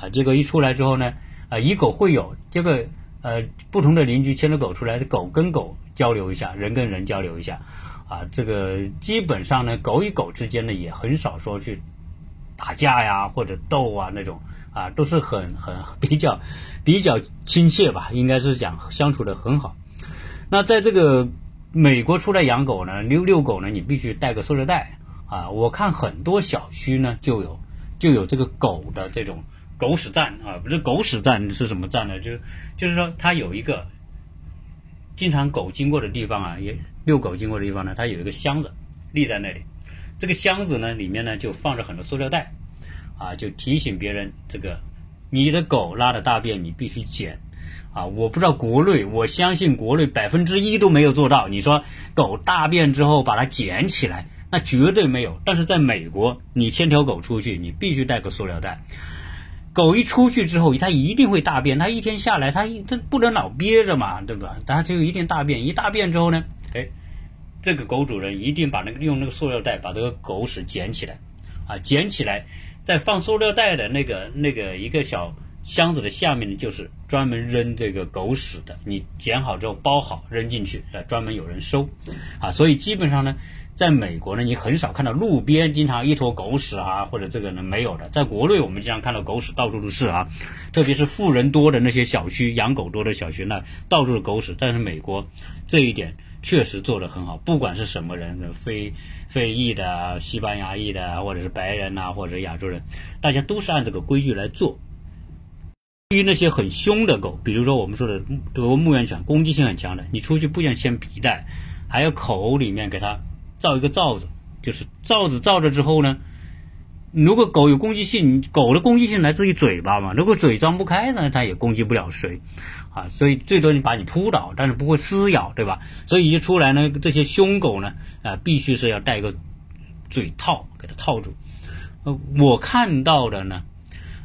[0.00, 1.14] 啊，结果一出来之后呢，
[1.48, 2.86] 啊，以狗会友，这个
[3.22, 7.60] 呃不同的邻居牵着狗出来，狗跟狗交流一下，人跟人交流一下
[8.08, 11.80] 啊，这个基本上呢，狗与狗之间呢也很少说去
[12.56, 14.40] 打架呀或者斗啊那种。
[14.72, 16.38] 啊，都是很很 比较
[16.84, 19.74] 比较亲切吧，应该是讲相处的很好。
[20.48, 21.26] 那在这个
[21.72, 25.50] 美国出来养狗呢，遛遛狗呢，你必须带个塑料袋啊。
[25.50, 27.60] 我看很多小区呢就有
[27.98, 29.44] 就有这个狗的这种
[29.78, 32.18] 狗屎站啊，不是狗屎站是什么站呢？
[32.20, 32.38] 就
[32.76, 33.86] 就是说它有一个
[35.16, 38.72] 经常狗经过的地方啊，也遛狗经过的地方呢，它有一个箱子
[39.12, 39.62] 立在那里。
[40.18, 42.52] 这个箱子呢里面呢就放着很多塑料袋。
[43.16, 44.80] 啊，就提醒别人这个，
[45.28, 47.38] 你的狗拉的大便你必须捡，
[47.92, 51.48] 啊，我不知道国内，我相信国内百分之一都没有做到。
[51.48, 51.82] 你说
[52.14, 55.40] 狗大便之后把它捡起来，那绝对没有。
[55.44, 58.82] 但是在美国，你牵条狗出去，你必须带个塑料袋。
[59.72, 61.78] 狗一出去之后，它一定会大便。
[61.78, 64.56] 它一天下来，它它不能老憋着嘛，对吧？
[64.66, 65.66] 它就一定大便。
[65.66, 66.88] 一大便之后呢，哎，
[67.62, 71.18] 这个狗主人一定把那个用那个塑料袋把这个狗屎捡起来，
[71.66, 72.46] 啊，捡起来，
[72.82, 78.78] 再放塑料袋的那个那个一个小箱子的下面呢，就是专门扔这个狗屎的。
[78.84, 81.88] 你捡好之后包好扔进去，呃，专门有人收，
[82.40, 83.36] 啊，所以基本上呢。
[83.76, 88.10] 在美国呢，你很少看到路边经常一坨狗屎啊，或者这个呢没有的。
[88.10, 90.28] 在国内，我们经常看到狗屎到处都是啊，
[90.70, 94.54] 特别是富人多的那些小区，养狗多的小区，那到处是狗屎。
[94.58, 95.26] 但是美国
[95.66, 98.92] 这一点确实做得很好，不管是什么人，非
[99.30, 102.82] 非裔的、西班牙裔的，或者是白人呐，或者亚洲人，
[103.22, 104.78] 大家都是按这个规矩来做。
[106.10, 108.20] 对于那些很凶的狗，比如说我们说的
[108.52, 111.46] 德国牧羊犬，攻击性很强的，你出去不想掀皮带，
[111.86, 113.20] 还有口里面给它。
[113.60, 114.26] 罩一个罩子，
[114.60, 116.16] 就是罩子罩着之后呢，
[117.12, 122.40] 如果狗有攻击性，狗的攻击性来自于嘴巴嘛，如果嘴张不开呢，它也攻击不了谁，
[122.92, 125.78] 啊，所以最多你把你扑倒，但是不会撕咬，对吧？
[126.08, 127.92] 所以一出来呢，这些凶狗呢，
[128.22, 129.36] 啊，必须是要戴个
[130.10, 131.34] 嘴套给它套住。
[132.02, 133.62] 呃，我看到的呢。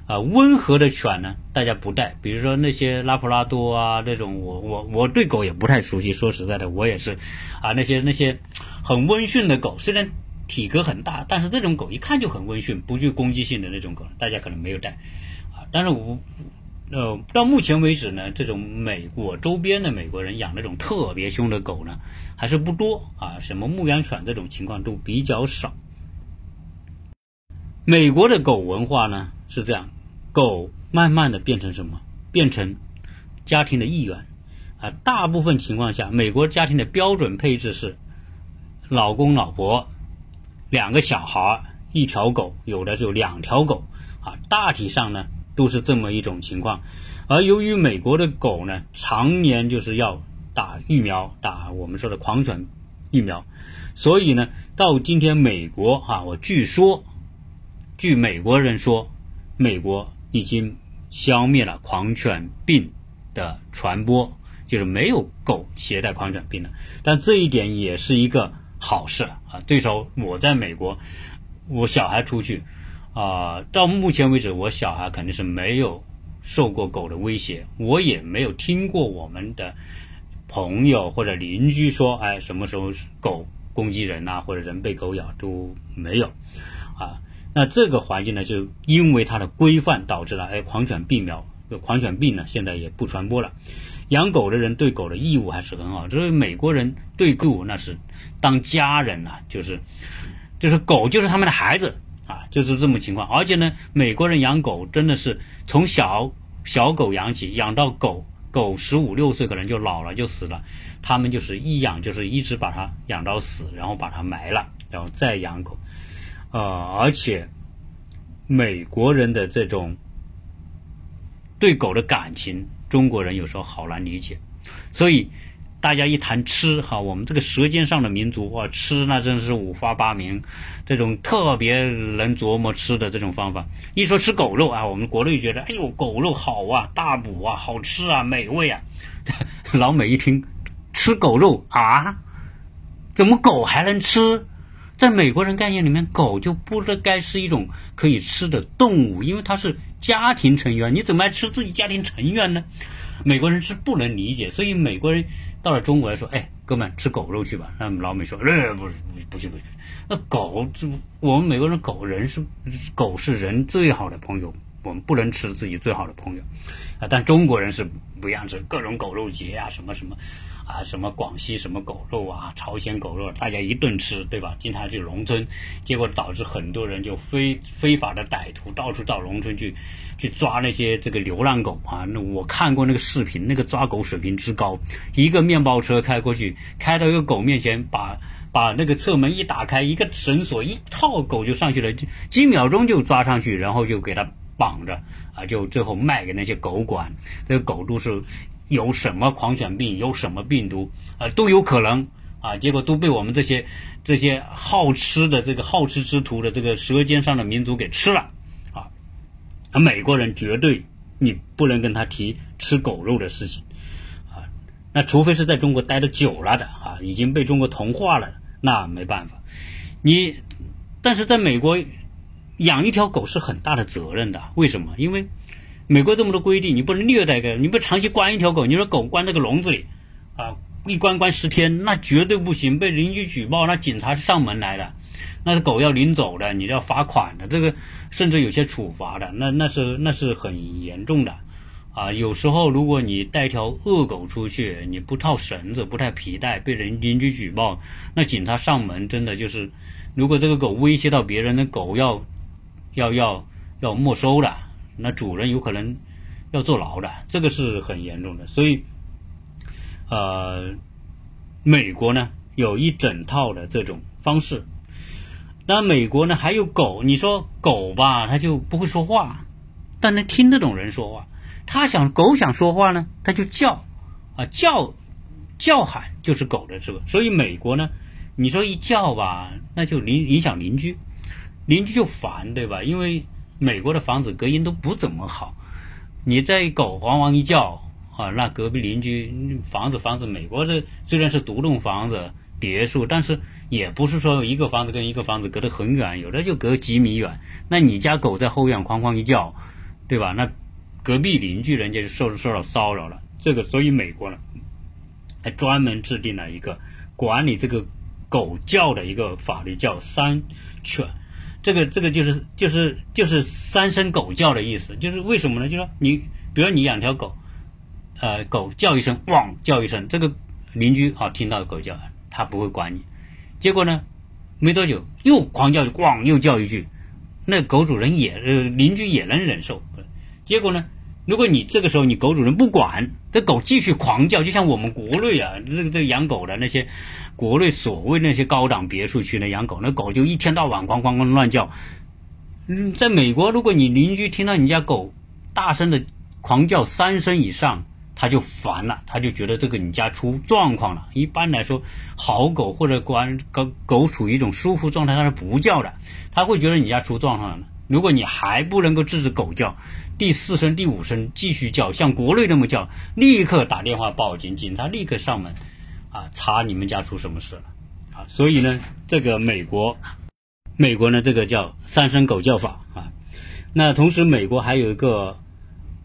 [0.08, 6.13] 啊，温和的犬呢，大家不带，比如说那些拉普拉多啊，这种我我我对狗也不太熟悉。
[6.13, 7.18] 说实在的，我也是，
[7.60, 8.39] 啊，那些那些
[8.84, 10.12] 很温驯的狗，虽然
[10.48, 14.91] 体格很大，但是这种狗一看就很温驯，不具攻击性的那种狗，大家可能没有带，
[15.56, 16.20] 啊，但是我
[16.91, 21.98] 呃到目前为止呢，这种美国周边的美国人养那种特别凶的狗呢，
[22.36, 25.74] 还是不多啊，什么牧羊犬这种情况都比较少。
[27.86, 29.89] 美国的狗文化呢是这样。
[30.36, 32.02] 狗慢慢的变成什么？
[32.34, 32.76] 变成
[33.45, 34.26] 家庭的一员
[34.82, 34.91] 啊！
[35.06, 37.95] 大部分情况下，美国家庭的标准配置是
[38.89, 39.88] 老公、老婆、
[40.69, 43.86] 两个小孩、一条狗，有的就两条狗
[44.19, 44.36] 啊。
[44.50, 46.82] 大体上呢都是这么一种情况。
[47.28, 50.21] 而由于美国的狗呢，常年就是要
[50.54, 52.65] 打疫苗，打我们说的狂犬
[53.10, 53.45] 疫苗，
[53.93, 57.06] 所以呢，到今天美国啊，我据说，
[57.98, 59.10] 据美国人说，
[59.56, 60.12] 美国。
[60.36, 60.76] 已经
[61.12, 62.91] 消灭了狂犬病
[63.34, 66.71] 的传播，就是没有狗携带狂犬病了。
[67.04, 69.62] 但这一点也是一个好事啊！
[69.65, 71.00] 最少我在美国，
[71.69, 72.63] 我小孩出去
[73.13, 76.04] 啊，到目前为止，我小孩肯定是没有
[76.41, 79.74] 受过狗的威胁，我也没有听过我们的
[80.50, 86.28] 朋友或者邻居说，哎，什么时候狗攻击人呐，或者人被狗咬都没有
[87.00, 87.21] 啊。
[87.58, 91.48] 那这个环境呢，就因为它的规范导致了，哎，狂犬病苗，
[91.82, 93.54] 狂犬病呢现在也不传播了。
[94.10, 97.98] 养狗的人对狗的义务还是很好，所以美国人对狗那是
[98.41, 99.80] 当家人呐，就是，
[100.60, 101.96] 就是狗就是他们的孩子
[102.28, 103.26] 啊，就是这么情况。
[103.30, 106.34] 而且呢，美国人养狗真的是从小
[106.65, 110.62] 小狗养起，养到狗狗十五六岁可能就老了就死了，
[111.02, 115.78] 他们就是一养就是一直把它养到死，然后把它埋了，然后再养狗。
[116.56, 117.46] 啊，而且
[118.48, 119.94] 美国人的这种
[121.60, 124.38] 对狗的感情，中国人有时候好难理解。
[124.94, 125.30] 所以
[125.82, 130.41] 大家一谈吃哈，我们这个舌尖上的民族哇，吃那真是五花八门，
[130.86, 133.65] 这种特别能琢磨吃的这种方法。
[133.94, 138.80] 一说吃狗肉啊，我们国内觉得哎呦狗肉好啊，大补啊，好吃啊，美味啊。
[139.74, 140.41] 老美一听
[140.94, 142.15] 吃狗肉啊，
[143.13, 144.48] 怎么狗还能吃？
[144.97, 150.95] 在美国人概念里面，狗就不该是一种可以吃的动物，因为它是家庭成员。
[150.95, 152.63] 你怎么还吃自己家庭成员呢？
[153.23, 154.49] 美国人是不能理解。
[154.49, 155.25] 所以美国人
[155.62, 158.95] 到了中国来说：“哎，哥们，吃狗肉去吧。”那老美说：“呃，不是，
[159.29, 159.63] 不去，不去。
[160.08, 160.65] 那狗，
[161.19, 162.41] 我们美国人狗人是
[162.93, 164.53] 狗是人最好的朋友，
[164.84, 166.41] 我们不能吃自己最好的朋友
[166.99, 167.08] 啊。
[167.10, 167.86] 但中国人是
[168.21, 170.15] 不一样，是各种狗肉节啊，什么什么。”
[170.65, 174.56] 啊，什么广西什么狗肉啊，朝鲜狗肉，大家一顿吃，对吧？
[174.58, 175.47] 经常去农村，
[175.84, 179.75] 结果导致很多人就非非法的歹徒到处到农村去，
[180.17, 182.06] 去抓那些这个流浪狗啊。
[182.06, 184.79] 那我看过那个视频，那个抓狗水平之高，
[185.13, 188.17] 一个面包车开过去，开到一个狗面前，把
[188.52, 191.94] 把那个侧门一打开，一个绳索一套，狗就上去了，
[192.31, 194.27] 几秒钟就抓上去，然后就给它
[194.58, 195.00] 绑着
[195.35, 197.13] 啊，就最后卖给那些狗馆，
[197.48, 198.23] 这个狗都是。
[198.68, 202.08] 有什么狂犬病，有什么病毒，啊，都有可能
[202.42, 203.66] 啊，结果都被我们这些
[204.04, 208.30] 这些好吃的这个好吃之徒的这个舌尖上的民族给吃了，
[208.74, 208.90] 啊，
[209.80, 210.86] 美国人绝对
[211.20, 213.63] 你不能跟他提吃狗肉的事情，
[214.30, 214.50] 啊，
[214.94, 219.38] 那除非是在中国待的久了的啊，已经被中国同化了，那没办法，
[220.02, 220.36] 你，
[221.02, 221.78] 但是在美国，
[222.58, 224.42] 养一条狗是很大的责任的。
[224.56, 224.94] 为什么？
[224.98, 225.28] 因为
[225.88, 229.86] 美国这么多规定，你不能虐待个，你不长期关一条狗，你说狗关在个笼子里，
[230.36, 230.56] 啊，
[230.88, 234.94] 一关关十天，那绝对不行，被邻居举报，那警察是上门来的，
[235.44, 237.75] 那狗要领走的，你要罚款的，这个
[238.10, 241.36] 甚至有些处罚的，那那是那是很严重的。
[241.94, 247.79] 啊，有时候如果你带条恶狗出去，你不套绳子、不带皮带，被人邻居举报，
[248.13, 249.69] 那警察上门真的就是，
[250.13, 252.25] 如果这个狗威胁到别人，那狗要
[252.96, 253.48] 要要
[253.79, 254.54] 要没收的，
[254.98, 255.98] 那主人有可能
[256.52, 258.48] 要坐牢的，这个是很严重的。
[258.48, 258.83] 所以，
[260.10, 260.75] 呃，
[261.63, 264.65] 美国呢有一整套的这种方式，
[265.67, 269.46] 那美国呢还有狗，你说狗吧，它就不会说话，
[270.00, 271.27] 但能听得懂人说话。
[271.67, 273.83] 它想狗想说话呢，它就叫，
[274.35, 274.93] 啊叫，
[275.58, 277.89] 叫喊就是狗的这个，所以美国呢，
[278.35, 280.98] 你说一叫吧，那就影影响邻居，
[281.65, 282.83] 邻居就烦，对吧？
[282.83, 283.25] 因为
[283.60, 285.56] 美国的房子隔音都不怎么好，
[286.23, 287.81] 你在狗汪汪一叫
[288.15, 293.39] 啊，那隔壁邻居房子房子，美国这虽然是独栋房子别墅，但是
[293.69, 297.39] 也不是说一个房子跟一个房子隔得很远，有的就隔几米远，
[297.69, 299.56] 那你家狗在后院哐哐一叫，
[300.08, 300.31] 对吧？
[300.31, 300.51] 那。
[301.03, 304.37] 隔壁邻居人家就受受到骚扰了，这个所以美国呢，
[305.43, 306.79] 还专门制定了一个
[307.15, 307.85] 管理这个
[308.27, 310.41] 狗叫的一个法律，叫三
[310.83, 311.06] 犬。
[311.66, 315.68] 这个这个就是就是就是三声狗叫的意思，就是为什么呢？
[315.68, 316.18] 就说你
[316.54, 317.36] 比如你养条狗，
[318.20, 320.32] 呃，狗叫一声汪叫一声，这个
[320.74, 321.98] 邻居啊听到狗叫，
[322.30, 323.02] 他不会管你。
[323.60, 324.04] 结果呢，
[324.60, 326.88] 没多久又狂叫汪又叫一句，
[327.48, 329.82] 那狗主人也呃邻居也能忍受。
[330.46, 330.86] 结果呢？
[331.26, 336.88] 如果你这个时候你狗主人不管，这狗继续狂叫，就像我们国内啊，这个这个养狗的那些
[337.36, 341.71] 国内所谓那些高档别墅区的养狗，那狗就一天到晚咣咣咣乱叫。
[342.67, 345.13] 嗯，在美国，如果你邻居听到你家狗
[345.54, 346.04] 大声的
[346.42, 351.08] 狂叫三声以上，他就烦了，他就觉得这个你家出状况了。
[351.13, 351.82] 一般来说，
[352.15, 355.94] 好狗或者关狗狗处于一种舒服状态，它是不叫的，
[356.32, 357.67] 他会觉得你家出状况了。
[357.88, 359.76] 如果你还不能够制止狗叫，
[360.18, 365.54] 第四声、第五声继续叫，像国内那么叫，立刻打电话报警，警察立刻上门，
[366.10, 367.63] 啊，查你们家出什么事了，
[368.13, 369.98] 啊，所以呢，这个美国，
[370.78, 373.12] 美国呢，这个叫三声狗叫法啊，
[373.74, 375.38] 那同时美国还有一个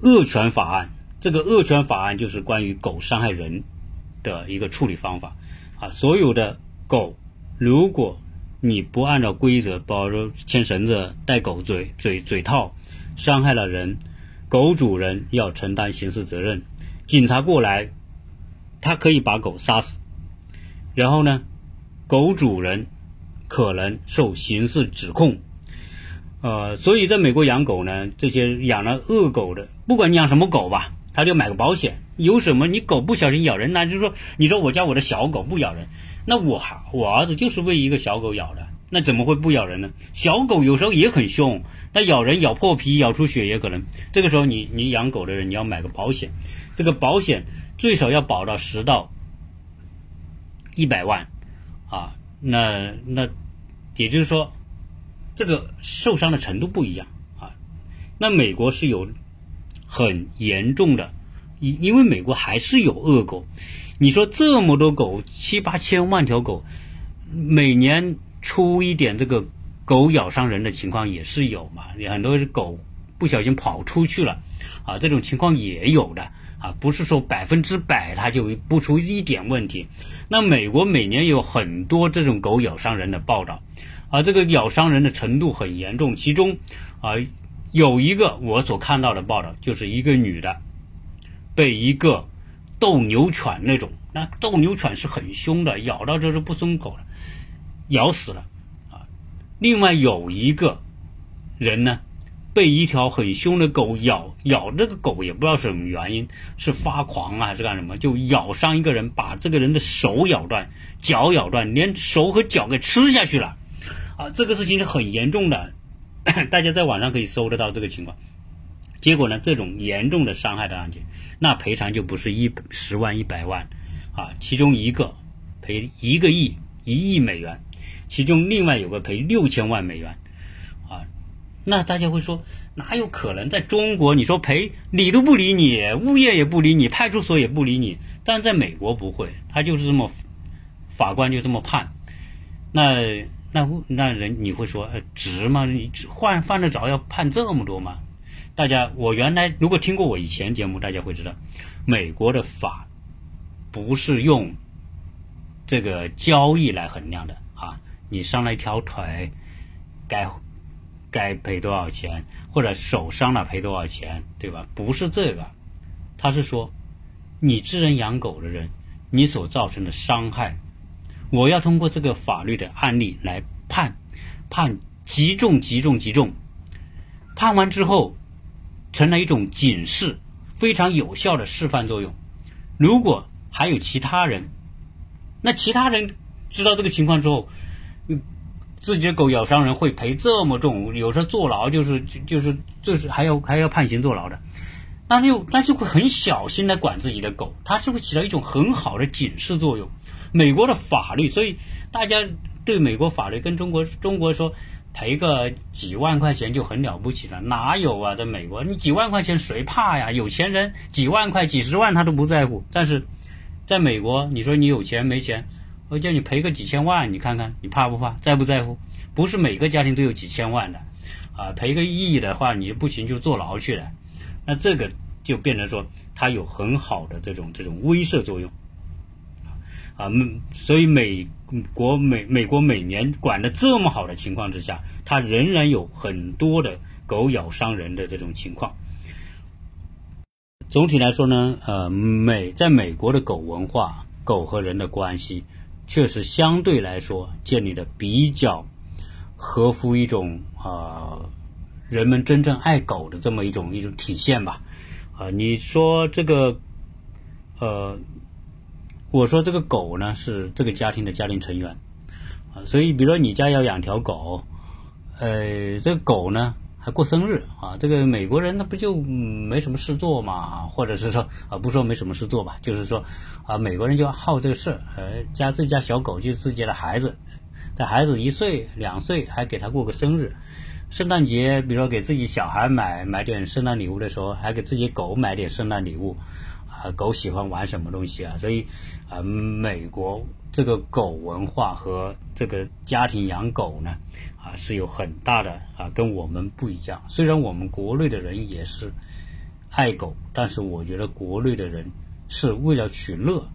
[0.00, 0.90] 恶犬法案，
[1.20, 3.62] 这个恶犬法案就是关于狗伤害人
[4.24, 5.36] 的一个处理方法，
[5.78, 6.58] 啊，所有的
[6.88, 7.16] 狗
[7.58, 8.20] 如果
[8.60, 12.74] 你不按照规则，比如说牵绳子、戴狗嘴、嘴嘴套，
[13.20, 13.98] 伤害了人，
[14.48, 16.62] 狗主人要承担刑事责任。
[17.06, 17.90] 警察过来，
[18.80, 19.98] 他可以把狗杀死，
[20.94, 21.42] 然后呢，
[22.06, 22.86] 狗主人
[23.46, 25.36] 可能受刑事指控。
[26.40, 32.00] 呃，所以在美国养狗呢，这些养了恶狗的，不管你养什么狗吧，他就买个保险。
[32.16, 35.88] 有什么你狗不小心咬人，那就是说，你说我家我的小狗不咬人。
[36.24, 36.62] 那我
[36.94, 39.90] 我儿子就是被一个小狗咬的，那怎么会不咬人呢？
[40.12, 41.62] 小狗有时候也很凶，
[41.92, 43.84] 那咬人咬破皮咬出血也可能。
[44.12, 46.32] 这个时候你你养狗的人你要买个保险，
[46.74, 47.44] 这个保险
[47.78, 49.12] 最少要保到十到
[50.74, 51.28] 一百万
[51.88, 53.28] 啊，那那
[53.96, 54.52] 也就是说
[55.36, 57.06] 这个受伤的程度不一样
[57.38, 57.54] 啊。
[58.18, 59.08] 那美国是有
[59.86, 61.12] 很严重的，
[61.60, 63.46] 因因为美国还是有恶狗。
[63.98, 66.64] 你说这么多狗，七八千万条狗，
[67.32, 69.44] 每年出一点这个
[69.84, 71.84] 狗咬伤人的情况也是有嘛？
[72.08, 72.78] 很多狗
[73.18, 74.40] 不小心跑出去了，
[74.84, 76.22] 啊，这种情况也有的
[76.58, 79.86] 啊，不是说百分之百它就不出一点问题。
[80.28, 83.62] 那美国每年有很多这种狗咬伤人的报道，
[84.10, 86.58] 啊，这个咬伤人的程度很严重，其中
[87.00, 87.12] 啊
[87.72, 90.56] 有一个我所看到的报道，就是一个女的
[91.54, 92.26] 被一个。
[92.80, 97.04] 斗牛犬那种，那斗牛犬是很凶的，咬到就是不松口的，
[97.90, 98.46] 咬死了
[98.90, 99.06] 啊。
[99.60, 100.80] 另外有一个
[101.58, 102.00] 人呢，
[102.52, 106.26] 被一条很凶的狗咬，咬这个狗也不知道什么原因，
[106.56, 110.70] 是发狂啊还是干什么，就咬伤一个人，把这个人的手咬断，
[111.00, 113.56] 脚咬断，连手和脚给吃下去了
[114.16, 114.30] 啊。
[114.30, 115.72] 这个事情是很严重的，
[116.50, 118.16] 大家在网上可以搜得到这个情况。
[119.00, 119.38] 结果呢？
[119.38, 121.02] 这种严重的伤害的案件，
[121.38, 123.66] 那赔偿就不是一十万、一百万，
[124.14, 125.14] 啊，其中一个
[125.62, 127.62] 赔一个亿、一亿美元，
[128.10, 130.18] 其中另外有个赔六千万美元，
[130.88, 131.06] 啊，
[131.64, 132.42] 那大家会说，
[132.74, 134.16] 哪有可能在中国？
[134.16, 140.10] 你说赔理都不理你，物业也不理你，派出所也不理你，但在美国不会，他就是这么
[140.90, 141.92] 法官就这么判。
[142.72, 145.64] 那那那人你会说，呃，值吗？
[145.64, 148.00] 你犯犯得着要判这么多吗？
[148.56, 151.36] 大家，我原来如果听过我以前节目，大家会知道，
[151.86, 152.88] 美国的法
[153.70, 154.54] 不是用
[155.68, 157.36] 这个交易来衡量的。
[158.10, 159.32] 你伤了一条腿，
[160.06, 160.28] 该
[161.10, 164.66] 该赔多少钱，或者手伤了赔多少钱，对吧？
[164.74, 165.46] 不是这个，
[166.18, 166.70] 他是说，
[167.40, 168.68] 你知人养狗的人，
[169.10, 170.56] 你所造成的伤害。
[171.30, 173.96] 我要通过这个法律的案例来判，
[174.50, 176.32] 判极重极重极重，
[177.36, 178.16] 判完之后
[178.92, 180.18] 成了一种警示，
[180.56, 182.12] 非常有效的示范作用。
[182.76, 184.48] 如果还有其他人，
[185.40, 186.16] 那其他人
[186.50, 187.48] 知道这个情况之后，
[188.76, 194.38] 自己的狗咬伤人会赔这么重，有时候坐牢就是就是就是还要还要判刑坐牢的，
[195.08, 199.88] 那就但是会很小心的管自己的狗，它是会起到一种很好的警示作用。
[200.32, 201.56] 美国的法律，所以
[201.90, 202.26] 大家
[202.64, 204.54] 对美国法律跟中国中国说
[204.92, 208.14] 赔个几万块钱就很了不起了，哪有啊？
[208.14, 210.12] 在美国，你几万块钱谁怕呀？
[210.12, 212.64] 有钱人几万块、几十万他都不在乎。
[212.72, 213.06] 但是
[213.66, 215.48] 在美国，你说你有钱没钱，
[215.90, 218.16] 我叫你赔个几千万，你看看你怕不怕？
[218.20, 218.78] 在不在乎？
[219.14, 220.78] 不是每个家庭都有几千万的
[221.36, 223.90] 啊，赔个亿的话你就不行就坐牢去了。
[224.46, 224.92] 那这个
[225.24, 225.84] 就变成说
[226.14, 228.50] 它有很好的这种这种威慑作用。
[229.96, 230.08] 啊，
[230.52, 231.28] 所以美
[231.74, 238.76] 国美美国每年管的这么好的情况之下，它仍然有很多的狗咬伤人的这种情况。
[240.70, 245.44] 总体来说呢，呃，美在美国的狗文化，狗和人的关系，
[245.90, 248.64] 确实相对来说建立的比较
[249.34, 251.28] 合乎一种啊
[251.88, 254.62] 人们真正爱狗的这么一种一种体现吧。
[255.18, 256.60] 啊，你说这个，
[257.58, 257.98] 呃。
[259.10, 261.76] 我说这个狗呢是这个家庭的家庭成员，
[262.54, 264.44] 啊，所以比如说你家要养条狗，
[265.18, 273.04] 呃，这个狗呢还过生日啊，这个美国人那不就没什么事做嘛，或者是说啊，不说没什么事做吧，就是说
[273.46, 277.16] 啊，美国人就好这个事儿，呃，家自家小狗就是自己的孩子，
[277.76, 280.34] 在孩子一岁两岁还给他过个生日，
[280.88, 286.16] 圣诞节比如说给自己小孩买买点圣诞礼物的时候，还给自己狗买点圣诞礼物。
[286.82, 288.38] 啊，狗喜欢玩什么东西啊？
[288.38, 288.66] 所以
[289.10, 293.96] 啊，美国这个狗文化和这个家庭养狗呢，
[294.42, 297.02] 啊是有很大的啊，跟我们不一样。
[297.08, 298.92] 虽然我们国内的人也是
[299.70, 301.92] 爱狗，但是我觉得国内的人
[302.28, 303.46] 是为了取乐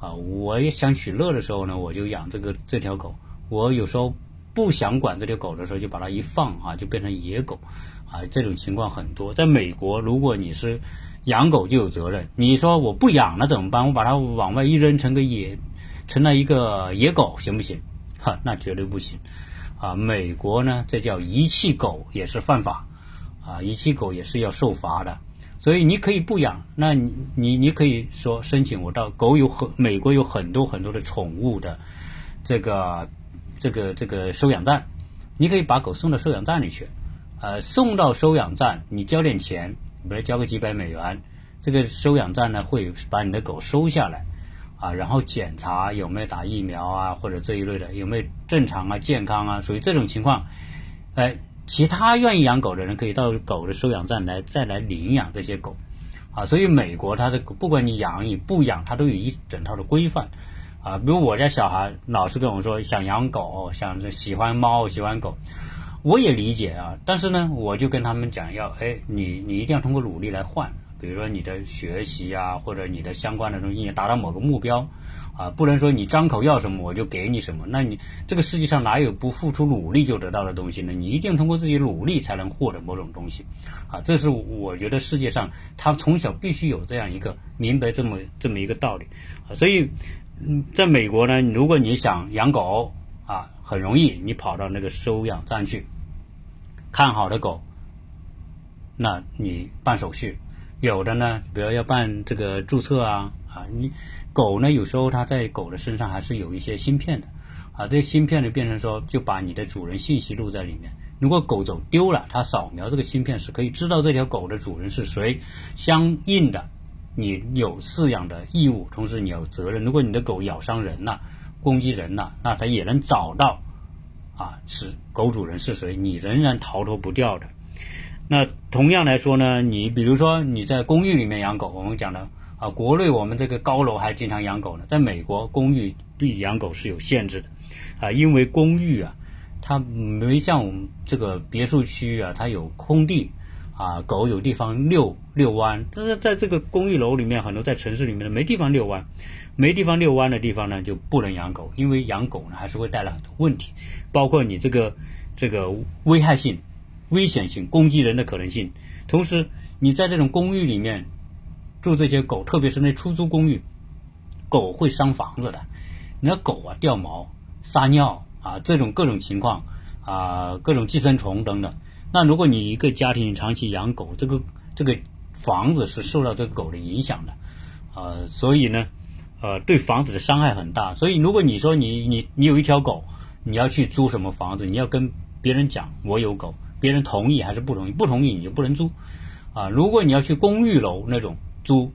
[0.00, 0.14] 啊。
[0.14, 3.14] 我也想取乐的时候呢，我就养这个这条狗。
[3.50, 4.14] 我有时候
[4.54, 7.58] 不想管这条狗的时候，就把它一放啊，就变成野狗
[8.10, 8.24] 啊。
[8.30, 9.34] 这种情况很多。
[9.34, 10.80] 在美国，如果你是
[11.24, 13.86] 养狗就有责任，你说我不养了怎么办？
[13.86, 15.58] 我把它往外一扔，成个野，
[16.10, 17.80] 成了一个野狗，行不行？
[18.18, 19.20] 哈，那绝对不行。
[19.78, 22.84] 啊，美国呢，这叫遗弃狗也是犯法，
[23.46, 25.18] 啊，遗弃狗也是要受罚的。
[25.58, 31.78] 所以你可以不养，那你你你可以说申请我到狗有很美国有很多很多的宠物的
[32.42, 33.08] 这个
[33.60, 34.88] 这个这个收养站，
[35.38, 36.88] 你可以把狗送到收养站里去，
[37.40, 39.76] 呃，送到收养站，你交点钱。
[40.08, 41.20] 比如交个几百美元，
[41.60, 44.24] 这个收养站呢会把你的狗收下来，
[44.80, 50.46] 啊，然后检查有没有打疫苗啊，或者这一类的有没有正常啊、健康啊，属于这种情况，
[51.14, 55.76] 哎，其他愿意养狗的人可以到狗的收养站来再来领养这些狗，
[56.32, 60.30] 啊，所以美国它的不管你养与不养，它都有一整套的规范，
[60.82, 65.36] 啊，比如我家小孩老是跟我说想养狗，想着喜欢猫喜欢狗。
[66.02, 74.88] 我也理解啊，但是呢，我就跟他们讲要，哎，你你一定要通过努力来换，比如说你的学习啊，或者你的相关的东西你达到某个目标，
[75.36, 80.92] 啊，不能说你张口要什么我就给你什么，那你这个世界上哪有不付出努力就得到的东西呢？
[80.92, 83.46] 你一定通过自己努力才能获得某种东西，
[83.88, 89.06] 啊，这是我觉得世界上他从小必须有这样一个明白这么这么一个道理，
[89.48, 89.90] 啊，所以，
[90.38, 92.92] 嗯，在美国呢，如果你想养狗。
[93.26, 95.86] 啊，很容易，你跑到那个收养站去，
[96.90, 97.62] 看好的狗，
[98.96, 100.36] 那你办手续，
[100.80, 103.92] 有的呢，比如要办这个注册啊，啊，你
[104.32, 107.26] 狗呢，有时候它在狗的身上还是有一些芯片的，
[107.72, 115.40] 啊，这芯片呢变成说就把你的主人信息录在里面，如果狗走丢了，它扫描这个芯片是可以知道这条狗的主人是谁，
[115.76, 116.68] 相应的，
[117.14, 121.20] 你有饲养的义务，同时你有责任，如果你的狗咬伤人了。
[121.62, 123.60] 攻击人了，那它也能找到
[124.34, 127.48] 啊，是狗主人是谁，你仍然逃脱不掉的。
[128.32, 132.28] 那同样来说呢，你比如说你在公寓里面养狗，我们讲的
[132.60, 137.48] 啊，国内我们这个高楼还经常养狗呢，在美国公寓对养狗是有限制的
[137.98, 139.16] 啊，因为公寓啊
[139.60, 143.32] 它没像我们这个别墅区啊，它有空地
[143.76, 145.86] 啊，狗有地方遛遛弯。
[145.90, 149.06] 但是在这个公寓楼里面，很多在城市里面的没地方遛弯，
[149.56, 153.72] 没地方遛弯的地方呢，就不能养狗，因为养狗呢还是会带来很多问题，
[154.12, 154.94] 包括你这个
[155.34, 155.74] 这个
[156.04, 156.58] 危害性、
[157.10, 158.72] 危险性、攻击人的可能性。
[159.06, 161.04] 同时，你在这种公寓里面
[161.82, 163.62] 住这些狗，特别是那出租公寓，
[164.48, 165.60] 狗会伤房子的。
[166.20, 167.30] 那狗啊掉毛、
[167.62, 168.24] 撒尿。
[168.42, 169.64] 啊，这种各种情况
[170.00, 171.74] 啊，各种寄生虫等等。
[172.10, 174.40] 那如果你一个家庭长期养狗，这个
[174.74, 174.96] 这个
[175.34, 177.34] 房子是受到这个狗的影响的，
[177.94, 178.86] 呃，所以呢，
[179.42, 180.94] 呃，对房子的伤害很大。
[180.94, 183.04] 所以如果你说你你你有一条狗，
[183.44, 187.92] 你要去租什么房子，你要跟别人讲我有狗，别人同意还是不同意？
[187.92, 188.90] 不同意你就不能租。
[189.52, 191.92] 啊，如果你要去公寓楼那种租，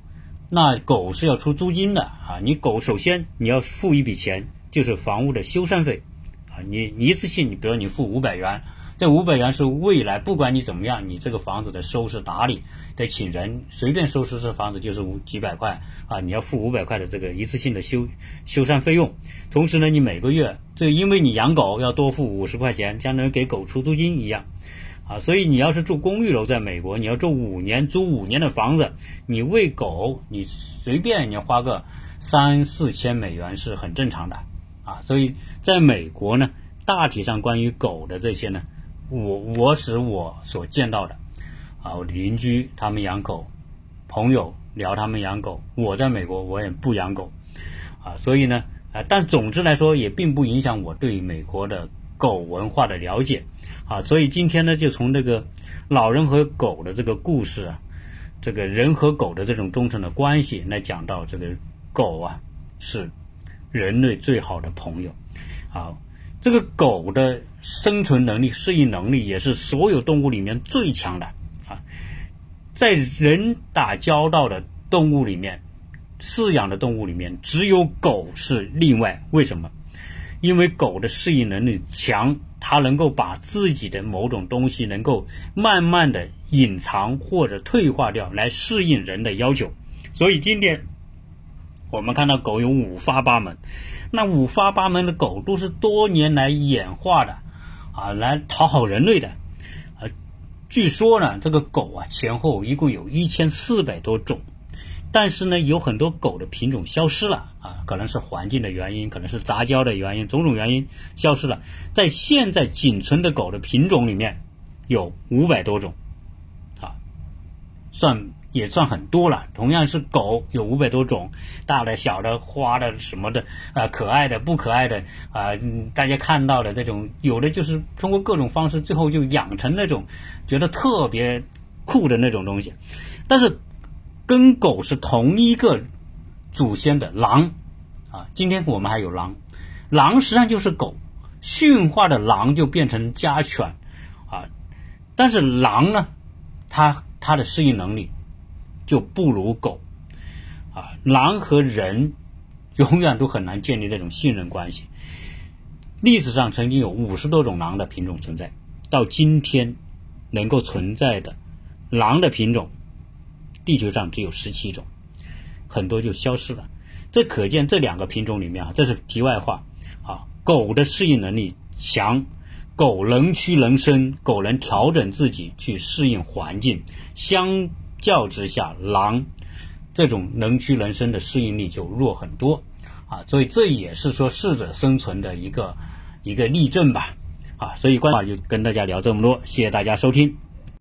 [0.49, 2.39] 那狗是要出租金的啊。
[2.43, 6.03] 你狗首先你要付一笔钱，就是房屋的修缮费。
[6.49, 8.61] 啊你一次性，你比如你付五百元，
[8.97, 12.63] 这五百元是未来不管你怎么样，你这个房子的收拾打理
[12.95, 18.07] 得请人，随便收拾这房子就是五几百块啊，你要付五百块的这个一次性的修
[18.45, 19.13] 修缮费用。
[19.51, 24.45] 同时呢，你每个月这因为你养狗要多付五十块钱，相当于给狗出租金一样
[25.09, 25.19] 啊。
[25.19, 28.93] 所以你要是住公寓楼，在美国你要住五年，租五年的房子，
[29.25, 31.83] 你喂狗你随便你花个
[32.19, 34.37] 三四千美元是很正常的。
[34.85, 36.51] 啊，所以在美国呢，
[36.85, 38.61] 大体上关于狗的这些呢，
[39.10, 41.16] 我我使我所见到的，
[41.82, 43.47] 啊，邻居他们养狗，
[44.08, 47.32] 朋友聊他们养狗，我在美国我也不养狗，
[48.03, 53.43] 啊，所以呢，啊，但总之来说也并不影响我对美国的狗文化的了解，
[53.88, 55.45] 啊，所以今天呢，就从这个
[55.88, 57.80] 老人和狗的这个故事啊，
[58.41, 61.47] 这个人和狗的这种忠诚的关系来讲到这个
[61.93, 62.39] 狗啊
[62.80, 63.10] 是。
[63.72, 65.14] 人类最好的朋友，
[65.70, 65.97] 好，
[66.39, 71.26] 这个狗的生存能力、适应能力也是所有动物里面最强的
[71.68, 71.82] 啊。
[72.76, 75.63] 在人打交道的动物里面，
[76.20, 79.24] 饲养的动物里面，只有狗是例外。
[79.32, 79.72] 为什么？
[80.41, 89.74] 因为狗的适应能力强，它能够把自己的某种东西能够慢慢的隐藏或者退化掉，来适应人的要求。
[90.13, 90.84] 所以今天。
[91.91, 93.57] 我们看到狗有五花八门，
[94.11, 97.38] 那五花八门的狗都是多年来演化的，
[97.95, 99.29] 啊，来讨好人类的，
[99.99, 100.11] 啊，
[100.69, 104.41] 据说呢，这个狗啊前后一共有一千四百多种，
[105.13, 111.61] 但是呢，有很多狗的品种消失了，啊，可能是环境的原因，可能是杂交的原因，种种原因消失了，
[111.93, 114.41] 在现在仅存的狗的品种里面，
[114.87, 115.93] 有五百多种，
[116.81, 116.97] 啊，
[117.93, 118.34] 算。
[118.56, 119.47] 也算很多了。
[119.53, 121.32] 同样是狗，有五百多种，
[121.66, 123.43] 大的、小的、花的、什么的，
[123.74, 125.03] 啊，可爱的、不可爱的，
[125.34, 125.51] 啊，
[125.93, 130.06] 大家看到的这种，有的就是通过各种方式，最后就养成那种
[130.47, 131.43] 觉得特别
[131.84, 132.74] 酷的那种东西。
[133.28, 133.60] 但是
[134.26, 135.82] 跟狗是同一个
[136.53, 137.51] 祖先的狼，
[138.10, 139.36] 啊，今天我们还有狼，
[139.89, 140.95] 狼实际上就是狗，
[141.41, 143.76] 驯化的狼就变成家犬，
[144.30, 144.47] 啊，
[145.18, 146.08] 但是狼呢，
[146.70, 148.12] 它它的适应能力。
[148.86, 149.79] 就不如狗，
[150.73, 152.13] 啊，狼和人
[152.77, 154.83] 永远都很难建立那种信任关系。
[156.01, 158.51] 历史上曾经有五十多种狼的品种存在，
[158.89, 159.75] 到今天
[160.29, 161.36] 能够存在的
[161.89, 162.69] 狼的品种，
[163.63, 164.83] 地球上只有十七种，
[165.67, 166.69] 很多就消失了。
[167.11, 169.63] 这可见这两个品种里面啊，这是题外话
[170.03, 170.27] 啊。
[170.43, 172.25] 狗的适应能力强，
[172.75, 176.83] 狗能屈能伸，狗能调整自己去适应环境，
[177.15, 177.69] 相。
[177.99, 179.25] 较之下，狼
[179.93, 182.63] 这种能屈能伸的适应力就弱很多
[183.07, 185.75] 啊，所以这也是说适者生存的一个
[186.23, 187.15] 一个例证吧
[187.57, 190.44] 啊，所以关话就跟大家聊这么多，谢谢大家收听。